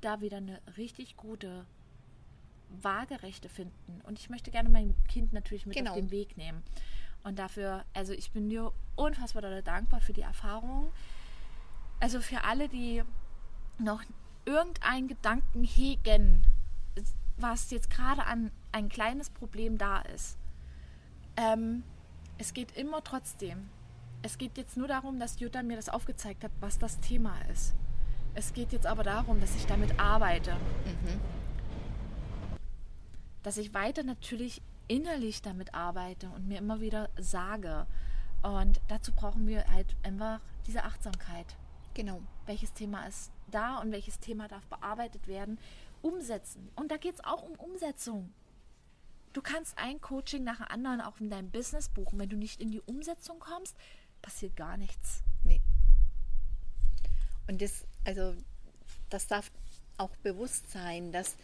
[0.00, 1.66] da wieder eine richtig gute
[2.80, 4.00] Waagerechte finden.
[4.04, 5.90] Und ich möchte gerne mein Kind natürlich mit Genau.
[5.90, 6.62] auf den Weg nehmen.
[7.24, 10.90] Und dafür, also ich bin dir unfassbar dankbar für die Erfahrung.
[12.00, 13.02] Also für alle, die
[13.78, 14.02] noch
[14.44, 16.44] irgendeinen Gedanken hegen,
[17.36, 20.36] was jetzt gerade an ein kleines Problem da ist.
[21.36, 21.84] Ähm,
[22.38, 23.68] es geht immer trotzdem.
[24.22, 27.74] Es geht jetzt nur darum, dass Jutta mir das aufgezeigt hat, was das Thema ist.
[28.34, 30.56] Es geht jetzt aber darum, dass ich damit arbeite.
[33.42, 37.86] Dass ich weiter natürlich innerlich damit arbeite und mir immer wieder sage.
[38.42, 41.56] Und dazu brauchen wir halt einfach diese Achtsamkeit
[41.94, 42.22] Genau.
[42.46, 45.58] welches Thema ist da und welches Thema darf bearbeitet werden,
[46.00, 46.70] umsetzen.
[46.74, 48.32] Und da geht es auch um Umsetzung.
[49.32, 52.18] Du kannst ein Coaching nach dem anderen auch in deinem Business buchen.
[52.18, 53.76] Wenn du nicht in die Umsetzung kommst,
[54.20, 55.22] passiert gar nichts.
[55.44, 55.60] Nee.
[57.46, 58.34] Und das, also,
[59.10, 59.50] das darf
[59.98, 61.36] auch bewusst sein, dass,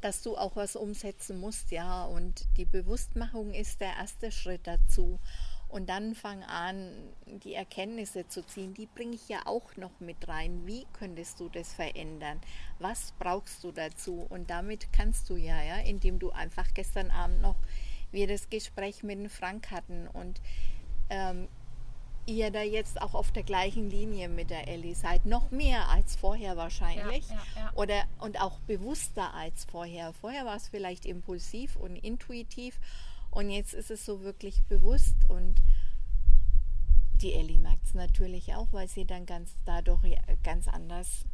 [0.00, 2.04] dass du auch was umsetzen musst, ja.
[2.04, 5.18] Und die Bewusstmachung ist der erste Schritt dazu.
[5.68, 6.90] Und dann fang an,
[7.26, 8.74] die Erkenntnisse zu ziehen.
[8.74, 10.66] Die bringe ich ja auch noch mit rein.
[10.66, 12.40] Wie könntest du das verändern?
[12.80, 14.26] Was brauchst du dazu?
[14.28, 17.56] Und damit kannst du ja, ja, indem du einfach gestern Abend noch
[18.10, 20.40] wir das Gespräch mit Frank hatten und
[21.10, 21.48] ähm,
[22.30, 25.26] ihr da jetzt auch auf der gleichen Linie mit der Ellie seid.
[25.26, 27.28] Noch mehr als vorher wahrscheinlich.
[27.28, 27.72] Ja, ja, ja.
[27.74, 30.12] Oder und auch bewusster als vorher.
[30.12, 32.78] Vorher war es vielleicht impulsiv und intuitiv.
[33.30, 35.56] Und jetzt ist es so wirklich bewusst und
[37.22, 41.26] die Ellie merkt es natürlich auch, weil sie dann ganz dadurch ganz anders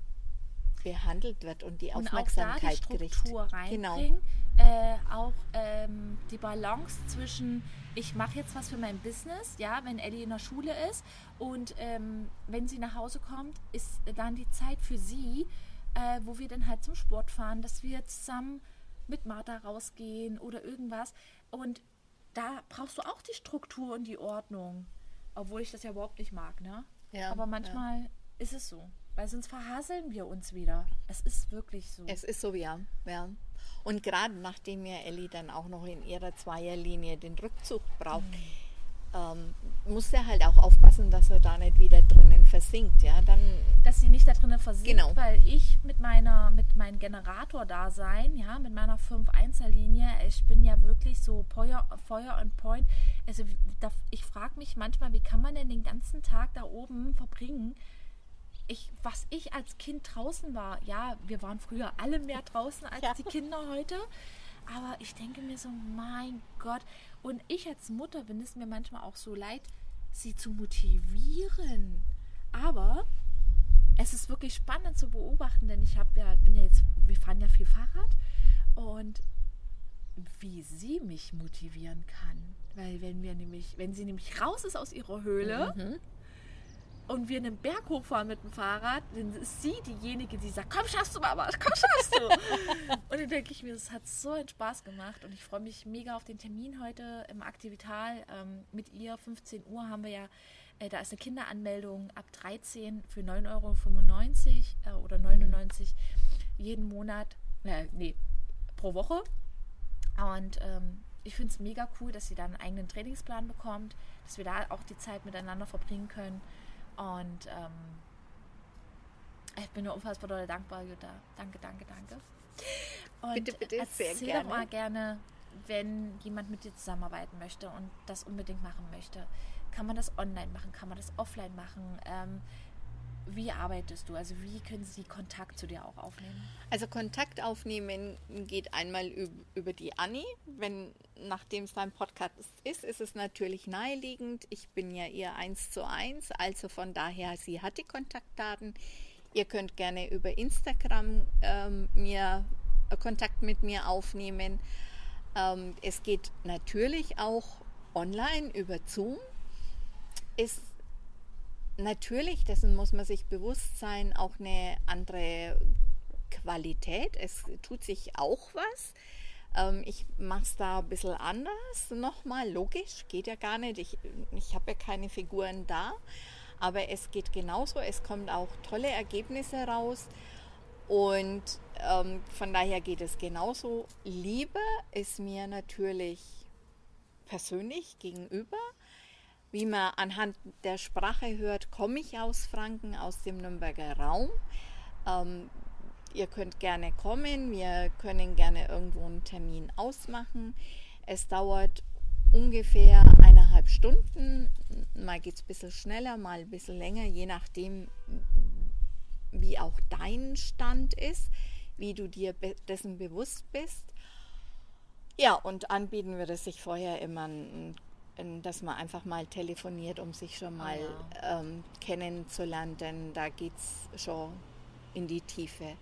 [0.82, 3.70] behandelt wird und die Aufmerksamkeit und auch da die Struktur kriegt.
[3.70, 3.98] Genau.
[4.59, 7.62] Äh, auch ähm, die Balance zwischen,
[7.95, 11.05] ich mache jetzt was für mein Business, ja, wenn Ellie in der Schule ist
[11.38, 15.47] und ähm, wenn sie nach Hause kommt, ist dann die Zeit für sie,
[15.95, 18.62] äh, wo wir dann halt zum Sport fahren, dass wir zusammen
[19.09, 21.12] mit Martha rausgehen oder irgendwas.
[21.51, 21.81] Und
[22.35, 24.87] da brauchst du auch die Struktur und die Ordnung.
[25.35, 26.85] Obwohl ich das ja überhaupt nicht mag, ne?
[27.12, 28.09] Ja, Aber manchmal ja.
[28.38, 28.90] ist es so.
[29.16, 30.87] Weil sonst verhaseln wir uns wieder.
[31.09, 32.05] Es ist wirklich so.
[32.07, 32.79] Es ist so, ja.
[33.07, 33.29] ja.
[33.83, 38.66] Und gerade nachdem ja Ellie dann auch noch in ihrer Zweierlinie den Rückzug braucht, mhm
[39.16, 39.55] ähm,
[39.87, 43.40] muss er halt auch aufpassen, dass er da nicht wieder drinnen versinkt, ja, dann...
[43.85, 45.14] Dass sie nicht da drinnen versinkt, genau.
[45.14, 50.62] weil ich mit meiner, mit meinem Generator da sein, ja, mit meiner 5-1er-Linie, ich bin
[50.62, 52.87] ja wirklich so Feuer, Feuer und Point,
[53.26, 53.44] also
[54.11, 57.74] ich frage mich manchmal, wie kann man denn den ganzen Tag da oben verbringen,
[58.68, 63.02] ich, was ich als Kind draußen war, ja, wir waren früher alle mehr draußen als
[63.02, 63.14] ja.
[63.14, 63.96] die Kinder heute,
[64.74, 66.83] aber ich denke mir so, mein Gott,
[67.22, 69.62] und ich als Mutter bin es mir manchmal auch so leid,
[70.12, 72.02] sie zu motivieren.
[72.52, 73.07] Aber
[73.98, 77.40] es ist wirklich spannend zu beobachten, denn ich habe ja, bin ja jetzt, wir fahren
[77.40, 78.16] ja viel Fahrrad
[78.74, 79.20] und
[80.40, 82.57] wie sie mich motivieren kann.
[82.74, 86.00] Weil wenn wir nämlich, wenn sie nämlich raus ist aus ihrer Höhle, mhm
[87.09, 90.87] und wir einen Berg hochfahren mit dem Fahrrad, dann ist sie diejenige, die sagt, komm
[90.87, 92.27] schaffst du Mama, komm schaffst du.
[93.09, 95.87] und dann denke ich mir, das hat so einen Spaß gemacht und ich freue mich
[95.87, 99.16] mega auf den Termin heute im Aktivital ähm, mit ihr.
[99.19, 100.29] 15 Uhr haben wir ja,
[100.79, 103.75] äh, da ist eine Kinderanmeldung ab 13 für 9,95 Euro
[104.87, 106.64] äh, oder 99 mhm.
[106.64, 108.16] jeden Monat, äh, nee,
[108.77, 109.23] pro Woche.
[110.35, 114.38] Und ähm, ich finde es mega cool, dass sie dann einen eigenen Trainingsplan bekommt, dass
[114.38, 116.40] wir da auch die Zeit miteinander verbringen können.
[116.96, 117.72] Und ähm,
[119.59, 121.11] ich bin nur unfassbar doll dankbar, Jutta.
[121.37, 122.20] Danke, danke, danke.
[123.22, 124.48] Und bitte, bitte, erzähl sehr gerne.
[124.48, 125.18] mal gerne,
[125.66, 129.26] wenn jemand mit dir zusammenarbeiten möchte und das unbedingt machen möchte.
[129.72, 130.72] Kann man das online machen?
[130.72, 132.00] Kann man das offline machen?
[132.06, 132.40] Ähm,
[133.26, 134.14] wie arbeitest du?
[134.14, 136.42] Also wie können sie Kontakt zu dir auch aufnehmen?
[136.70, 139.10] Also Kontakt aufnehmen geht einmal
[139.54, 140.24] über die Anni.
[140.46, 142.34] Wenn, nachdem es dein Podcast
[142.64, 144.46] ist, ist es natürlich naheliegend.
[144.50, 148.74] Ich bin ja ihr eins zu eins, also von daher, sie hat die Kontaktdaten.
[149.34, 152.44] Ihr könnt gerne über Instagram ähm, mir
[152.90, 154.60] äh, Kontakt mit mir aufnehmen.
[155.34, 157.58] Ähm, es geht natürlich auch
[157.94, 159.18] online über Zoom.
[160.36, 160.62] Ist
[161.76, 165.58] natürlich, dessen muss man sich bewusst sein, auch eine andere
[166.30, 167.16] Qualität.
[167.16, 168.94] Es tut sich auch was.
[169.56, 173.78] Ähm, ich mache es da ein bisschen anders nochmal, logisch, geht ja gar nicht.
[173.78, 173.98] Ich,
[174.32, 175.92] ich habe ja keine Figuren da,
[176.60, 177.80] aber es geht genauso.
[177.80, 180.06] Es kommen auch tolle Ergebnisse raus.
[180.88, 181.42] Und
[181.80, 183.86] ähm, von daher geht es genauso.
[184.04, 184.60] Liebe
[184.92, 186.20] ist mir natürlich
[187.26, 188.58] persönlich gegenüber.
[189.57, 194.29] Wie man anhand der Sprache hört, komme ich aus Franken, aus dem Nürnberger Raum.
[195.09, 195.49] Ähm,
[196.12, 200.55] ihr könnt gerne kommen, wir können gerne irgendwo einen Termin ausmachen.
[201.07, 201.83] Es dauert
[202.35, 204.51] ungefähr eineinhalb Stunden.
[204.95, 207.88] Mal geht es ein bisschen schneller, mal ein bisschen länger, je nachdem,
[209.33, 211.31] wie auch dein Stand ist,
[211.79, 212.35] wie du dir
[212.69, 213.95] dessen bewusst bist.
[215.19, 217.77] Ja, und anbieten würde sich vorher immer ein
[218.42, 221.40] dass man einfach mal telefoniert, um sich schon mal oh ja.
[221.40, 224.33] ähm, kennenzulernen, denn da geht es schon
[224.94, 225.64] in die Tiefe.
[225.64, 225.76] Ja.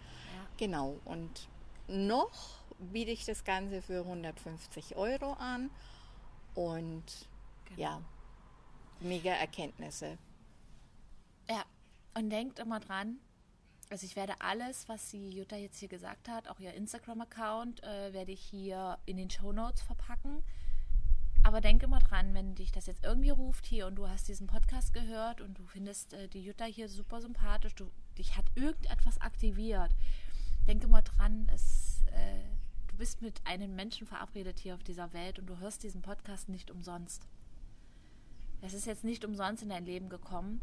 [0.57, 1.49] Genau, und
[1.87, 5.71] noch biete ich das Ganze für 150 Euro an
[6.55, 7.05] und
[7.67, 7.81] genau.
[7.81, 8.03] ja,
[9.01, 10.19] mega Erkenntnisse.
[11.49, 11.65] Ja,
[12.15, 13.19] und denkt immer dran,
[13.91, 18.13] also ich werde alles, was die Jutta jetzt hier gesagt hat, auch ihr Instagram-Account, äh,
[18.13, 20.43] werde ich hier in den Show Notes verpacken.
[21.45, 24.47] Aber denk immer dran, wenn dich das jetzt irgendwie ruft hier und du hast diesen
[24.47, 29.21] Podcast gehört und du findest äh, die Jutta hier super sympathisch, du, dich hat irgendetwas
[29.21, 29.95] aktiviert.
[30.67, 32.41] Denk immer dran, es, äh,
[32.87, 36.49] du bist mit einem Menschen verabredet hier auf dieser Welt und du hörst diesen Podcast
[36.49, 37.29] nicht umsonst.
[38.63, 40.63] Es ist jetzt nicht umsonst in dein Leben gekommen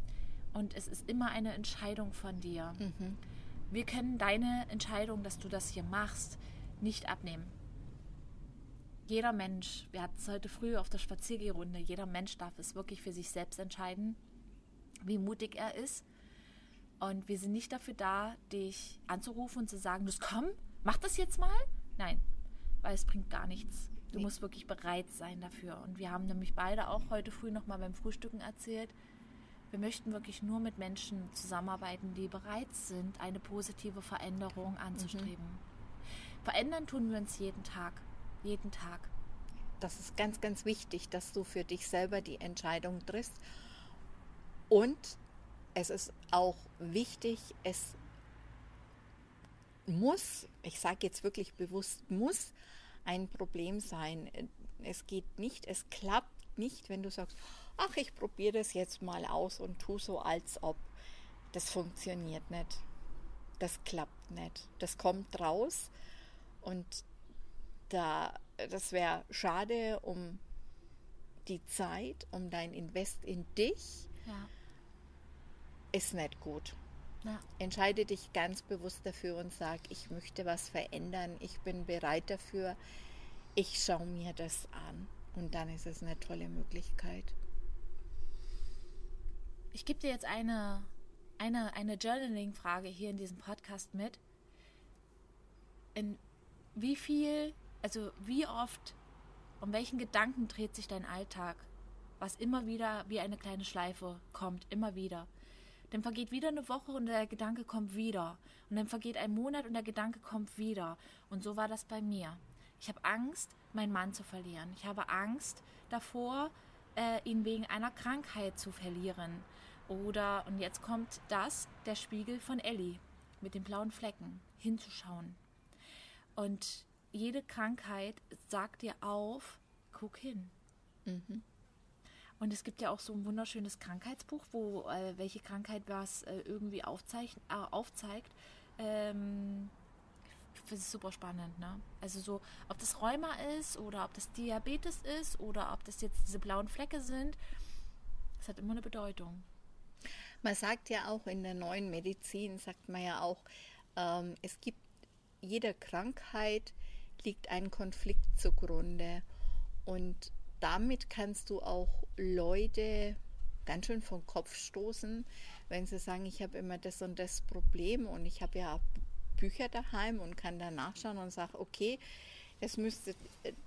[0.53, 2.73] und es ist immer eine Entscheidung von dir.
[2.79, 3.19] Mhm.
[3.69, 6.39] Wir können deine Entscheidung, dass du das hier machst,
[6.81, 7.43] nicht abnehmen
[9.07, 13.01] jeder Mensch, wir hatten es heute früh auf der Spaziergehrunde, jeder Mensch darf es wirklich
[13.01, 14.15] für sich selbst entscheiden,
[15.03, 16.05] wie mutig er ist.
[16.99, 20.45] Und wir sind nicht dafür da, dich anzurufen und zu sagen, das komm,
[20.83, 21.49] mach das jetzt mal.
[21.97, 22.21] Nein,
[22.81, 23.89] weil es bringt gar nichts.
[24.11, 24.23] Du nee.
[24.23, 25.81] musst wirklich bereit sein dafür.
[25.81, 28.93] Und wir haben nämlich beide auch heute früh noch mal beim Frühstücken erzählt,
[29.71, 35.45] wir möchten wirklich nur mit Menschen zusammenarbeiten, die bereit sind, eine positive Veränderung anzustreben.
[35.45, 36.43] Mhm.
[36.43, 37.93] Verändern tun wir uns jeden Tag.
[38.43, 38.99] Jeden Tag.
[39.79, 43.33] Das ist ganz, ganz wichtig, dass du für dich selber die Entscheidung triffst.
[44.69, 44.97] Und
[45.73, 47.93] es ist auch wichtig, es
[49.85, 52.53] muss, ich sage jetzt wirklich bewusst, muss
[53.05, 54.29] ein Problem sein.
[54.83, 57.37] Es geht nicht, es klappt nicht, wenn du sagst,
[57.77, 60.77] ach, ich probiere das jetzt mal aus und tu so, als ob.
[61.51, 62.79] Das funktioniert nicht.
[63.59, 64.67] Das klappt nicht.
[64.79, 65.89] Das kommt raus
[66.61, 66.85] und
[67.93, 68.33] da,
[68.69, 70.39] das wäre schade um
[71.47, 74.07] die Zeit, um dein Invest in dich.
[74.25, 74.47] Ja.
[75.91, 76.75] Ist nicht gut.
[77.23, 77.39] Ja.
[77.59, 82.75] Entscheide dich ganz bewusst dafür und sag, ich möchte was verändern, ich bin bereit dafür,
[83.55, 85.07] ich schaue mir das an.
[85.35, 87.33] Und dann ist es eine tolle Möglichkeit.
[89.73, 90.83] Ich gebe dir jetzt eine,
[91.37, 94.19] eine, eine Journaling-Frage hier in diesem Podcast mit.
[95.93, 96.17] In
[96.75, 98.95] wie viel, also wie oft,
[99.59, 101.55] um welchen Gedanken dreht sich dein Alltag?
[102.19, 105.27] Was immer wieder wie eine kleine Schleife kommt, immer wieder.
[105.89, 108.37] Dann vergeht wieder eine Woche und der Gedanke kommt wieder.
[108.69, 110.97] Und dann vergeht ein Monat und der Gedanke kommt wieder.
[111.29, 112.37] Und so war das bei mir.
[112.79, 114.71] Ich habe Angst, meinen Mann zu verlieren.
[114.75, 116.49] Ich habe Angst davor,
[116.95, 119.43] äh, ihn wegen einer Krankheit zu verlieren.
[119.87, 122.99] Oder, und jetzt kommt das, der Spiegel von Ellie
[123.41, 125.35] mit den blauen Flecken, hinzuschauen.
[126.35, 128.15] Und jede Krankheit
[128.47, 129.59] sagt dir auf,
[129.91, 130.49] guck hin.
[131.05, 131.43] Mhm.
[132.39, 136.39] Und es gibt ja auch so ein wunderschönes Krankheitsbuch, wo äh, welche Krankheit was äh,
[136.39, 136.83] irgendwie äh,
[137.69, 138.31] aufzeigt.
[138.79, 139.69] Ähm,
[140.69, 141.79] das ist super spannend, ne?
[142.01, 146.19] Also so, ob das Rheuma ist oder ob das Diabetes ist oder ob das jetzt
[146.25, 147.37] diese blauen Flecke sind,
[148.39, 149.43] das hat immer eine Bedeutung.
[150.41, 153.43] Man sagt ja auch in der neuen Medizin, sagt man ja auch,
[153.95, 154.79] ähm, es gibt
[155.41, 156.73] jeder Krankheit
[157.25, 159.21] liegt ein Konflikt zugrunde
[159.85, 163.15] und damit kannst du auch Leute
[163.65, 165.25] ganz schön vom Kopf stoßen,
[165.69, 168.79] wenn sie sagen, ich habe immer das und das Problem und ich habe ja
[169.37, 171.99] Bücher daheim und kann da nachschauen und sage, okay,
[172.59, 173.15] es müsste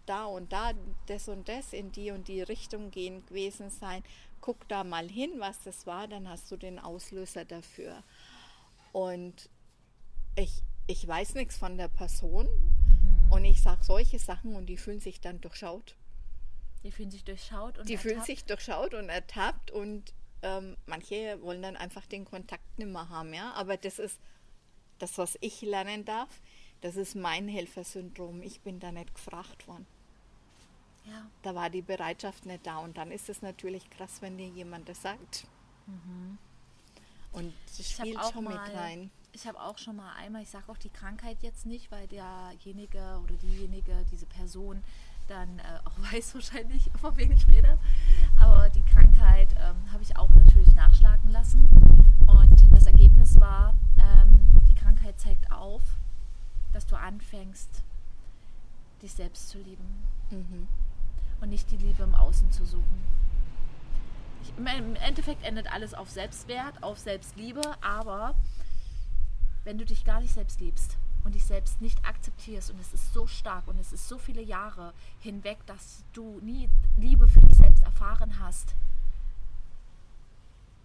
[0.07, 0.73] da und da
[1.07, 4.05] das und das in die und die Richtung gehen gewesen sein.
[4.41, 8.05] Guck da mal hin, was das war, dann hast du den Auslöser dafür.
[8.93, 9.51] Und
[10.37, 12.49] ich, ich weiß nichts von der Person.
[13.31, 15.97] Und ich sage solche Sachen und die fühlen sich dann durchschaut.
[16.83, 18.11] Die fühlen sich durchschaut und Die ertappt.
[18.13, 20.13] fühlen sich durchschaut und ertappt und
[20.43, 23.53] ähm, manche wollen dann einfach den Kontakt nicht mehr haben, ja.
[23.55, 24.21] Aber das ist
[24.99, 26.29] das, was ich lernen darf,
[26.83, 28.43] das ist mein Helfersyndrom.
[28.43, 29.87] Ich bin da nicht gefragt worden.
[31.07, 31.27] Ja.
[31.43, 32.79] Da war die Bereitschaft nicht da.
[32.79, 35.47] Und dann ist es natürlich krass, wenn dir jemand das sagt.
[35.87, 36.39] Mhm.
[37.33, 39.11] Und das spielt schon mit rein.
[39.35, 43.19] Ich habe auch schon mal einmal, ich sage auch die Krankheit jetzt nicht, weil derjenige
[43.21, 44.85] oder diejenige, diese Person
[45.27, 47.77] dann äh, auch weiß wahrscheinlich, von wem ich rede.
[48.41, 51.69] Aber die Krankheit ähm, habe ich auch natürlich nachschlagen lassen.
[52.29, 55.83] Und das Ergebnis war, ähm, die Krankheit zeigt auf,
[56.73, 57.83] dass du anfängst,
[59.03, 60.05] dich selbst zu lieben.
[60.31, 60.69] Mhm.
[61.41, 63.03] Und nicht die Liebe im Außen zu suchen.
[64.45, 68.37] Ich, Im Endeffekt endet alles auf Selbstwert, auf Selbstliebe, aber
[69.65, 73.13] wenn du dich gar nicht selbst liebst, und dich selbst nicht akzeptierst und es ist
[73.13, 77.57] so stark und es ist so viele Jahre hinweg, dass du nie Liebe für dich
[77.57, 78.75] selbst erfahren hast,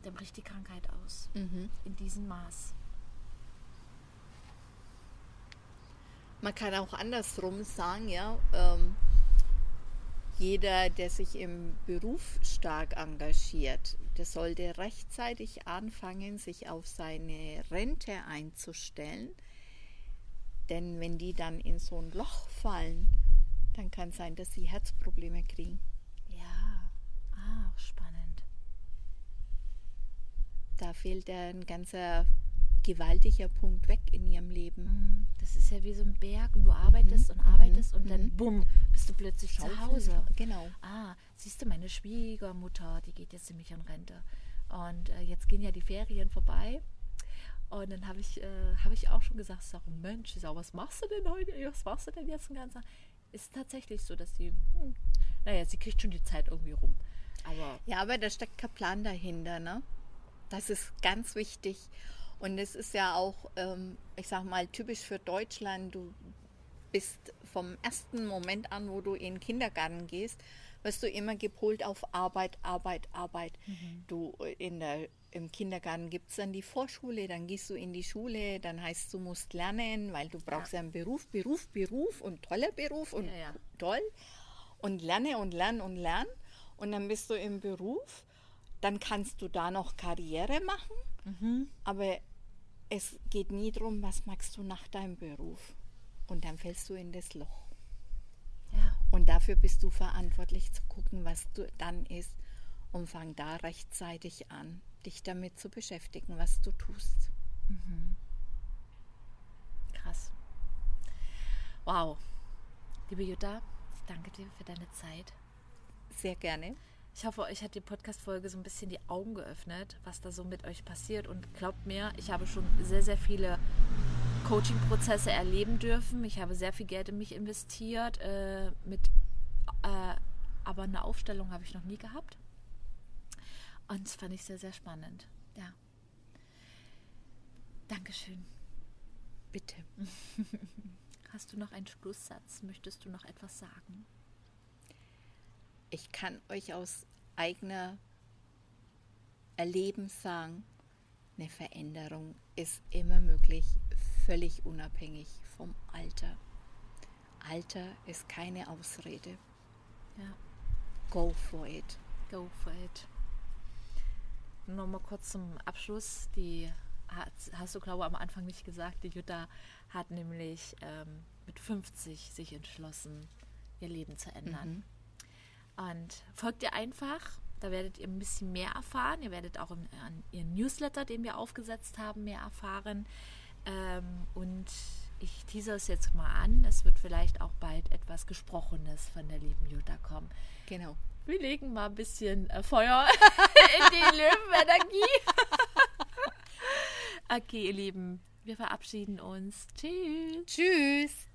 [0.04, 1.30] dann bricht die Krankheit aus.
[1.34, 1.70] Mhm.
[1.84, 2.74] In diesem Maß.
[6.42, 8.96] Man kann auch andersrum sagen, ja, ähm,
[10.38, 18.14] jeder, der sich im Beruf stark engagiert, der sollte rechtzeitig anfangen, sich auf seine Rente
[18.28, 19.30] einzustellen
[20.70, 23.08] denn wenn die dann in so ein Loch fallen,
[23.74, 25.80] dann kann es sein, dass sie Herzprobleme kriegen.
[26.30, 26.92] Ja,
[27.34, 28.44] ah, spannend.
[30.78, 32.26] Da fehlt ein ganzer
[32.84, 34.84] gewaltiger Punkt weg in ihrem Leben.
[34.84, 35.28] Mhm.
[35.40, 37.40] Das ist ja wie so ein Berg und du arbeitest mhm.
[37.40, 38.02] und arbeitest mhm.
[38.02, 38.38] und dann mhm.
[38.38, 39.76] bumm, bist du plötzlich Schaufel.
[39.76, 40.24] zu Hause.
[40.36, 40.68] Genau.
[40.82, 44.24] Ah, siehst du, meine Schwiegermutter, die geht jetzt nämlich in Rente.
[44.70, 46.82] Und äh, jetzt gehen ja die Ferien vorbei
[47.70, 51.04] und dann habe ich, äh, hab ich auch schon gesagt, sag, Mensch, sag, was machst
[51.04, 51.52] du denn heute?
[51.72, 52.84] Was machst du denn jetzt den ganzen Tag?
[53.32, 54.96] Ist tatsächlich so, dass sie, hm,
[55.46, 56.96] naja, sie kriegt schon die Zeit irgendwie rum.
[57.44, 59.84] Aber ja, aber da steckt kein Plan dahinter, ne?
[60.50, 61.78] Das ist ganz wichtig.
[62.40, 65.94] Und es ist ja auch, ähm, ich sag mal, typisch für Deutschland.
[65.94, 66.12] Du
[66.92, 67.20] bist
[67.54, 70.42] vom ersten Moment an, wo du in den Kindergarten gehst,
[70.84, 73.54] wirst du immer gepolt auf Arbeit, Arbeit, Arbeit.
[73.68, 74.04] Mhm.
[74.08, 77.94] Du äh, in der im Kindergarten gibt es dann die Vorschule, dann gehst du in
[77.94, 80.80] die Schule, dann heißt du musst lernen, weil du brauchst ja.
[80.80, 83.54] einen Beruf, Beruf, Beruf und toller Beruf und ja, ja.
[83.78, 84.02] toll
[84.80, 86.30] und lerne und lerne und lerne
[86.78, 88.24] und dann bist du im Beruf,
[88.82, 91.70] dann kannst du da noch Karriere machen, mhm.
[91.84, 92.18] aber
[92.90, 95.76] es geht nie darum, was magst du nach deinem Beruf
[96.28, 97.69] und dann fällst du in das Loch.
[99.12, 102.32] Und dafür bist du verantwortlich zu gucken, was du dann ist
[102.92, 107.32] und fang da rechtzeitig an dich damit zu beschäftigen, was du tust.
[107.70, 108.16] Mhm.
[109.94, 110.32] Krass.
[111.86, 112.18] Wow.
[113.10, 113.62] Liebe Jutta,
[113.96, 115.34] ich danke dir für deine Zeit.
[116.16, 116.76] Sehr gerne.
[117.16, 120.44] Ich hoffe, euch hat die Podcast-Folge so ein bisschen die Augen geöffnet, was da so
[120.44, 121.28] mit euch passiert.
[121.28, 123.58] Und glaubt mir, ich habe schon sehr, sehr viele
[124.50, 126.24] Coaching-Prozesse erleben dürfen.
[126.24, 128.18] Ich habe sehr viel Geld in mich investiert.
[128.18, 129.00] Äh, mit,
[129.84, 130.16] äh,
[130.64, 132.36] aber eine Aufstellung habe ich noch nie gehabt.
[133.88, 135.28] Und das fand ich sehr, sehr spannend.
[135.56, 135.72] Ja.
[137.90, 138.44] Dankeschön.
[139.52, 139.76] Bitte.
[141.32, 142.64] Hast du noch einen Schlusssatz?
[142.64, 144.08] Möchtest du noch etwas sagen?
[145.92, 148.00] Ich kann euch aus eigener
[149.58, 150.64] Erleben sagen,
[151.38, 153.66] eine Veränderung ist immer möglich,
[154.30, 155.28] völlig unabhängig
[155.58, 156.38] vom Alter.
[157.50, 159.38] Alter ist keine Ausrede.
[160.18, 160.34] Ja.
[161.10, 161.98] Go for it.
[162.30, 163.08] Go for it
[164.76, 166.30] nochmal kurz zum Abschluss.
[166.36, 166.70] Die
[167.08, 169.04] hat, hast du, glaube ich, am Anfang nicht gesagt.
[169.04, 169.48] Die Jutta
[169.90, 173.28] hat nämlich ähm, mit 50 sich entschlossen,
[173.80, 174.84] ihr Leben zu ändern.
[175.78, 175.90] Mhm.
[175.90, 177.20] Und folgt ihr einfach.
[177.60, 179.22] Da werdet ihr ein bisschen mehr erfahren.
[179.22, 183.06] Ihr werdet auch im, an ihren Newsletter, den wir aufgesetzt haben, mehr erfahren.
[183.66, 184.66] Ähm, und
[185.20, 186.66] ich teaser es jetzt mal an.
[186.68, 190.30] Es wird vielleicht auch bald etwas Gesprochenes von der lieben Jutta kommen.
[190.68, 190.96] Genau
[191.30, 193.08] wir legen mal ein bisschen äh, Feuer
[193.78, 195.14] in die Löwenenergie.
[197.30, 199.68] okay, ihr Lieben, wir verabschieden uns.
[199.76, 200.46] Tschüss.
[200.46, 201.29] Tschüss.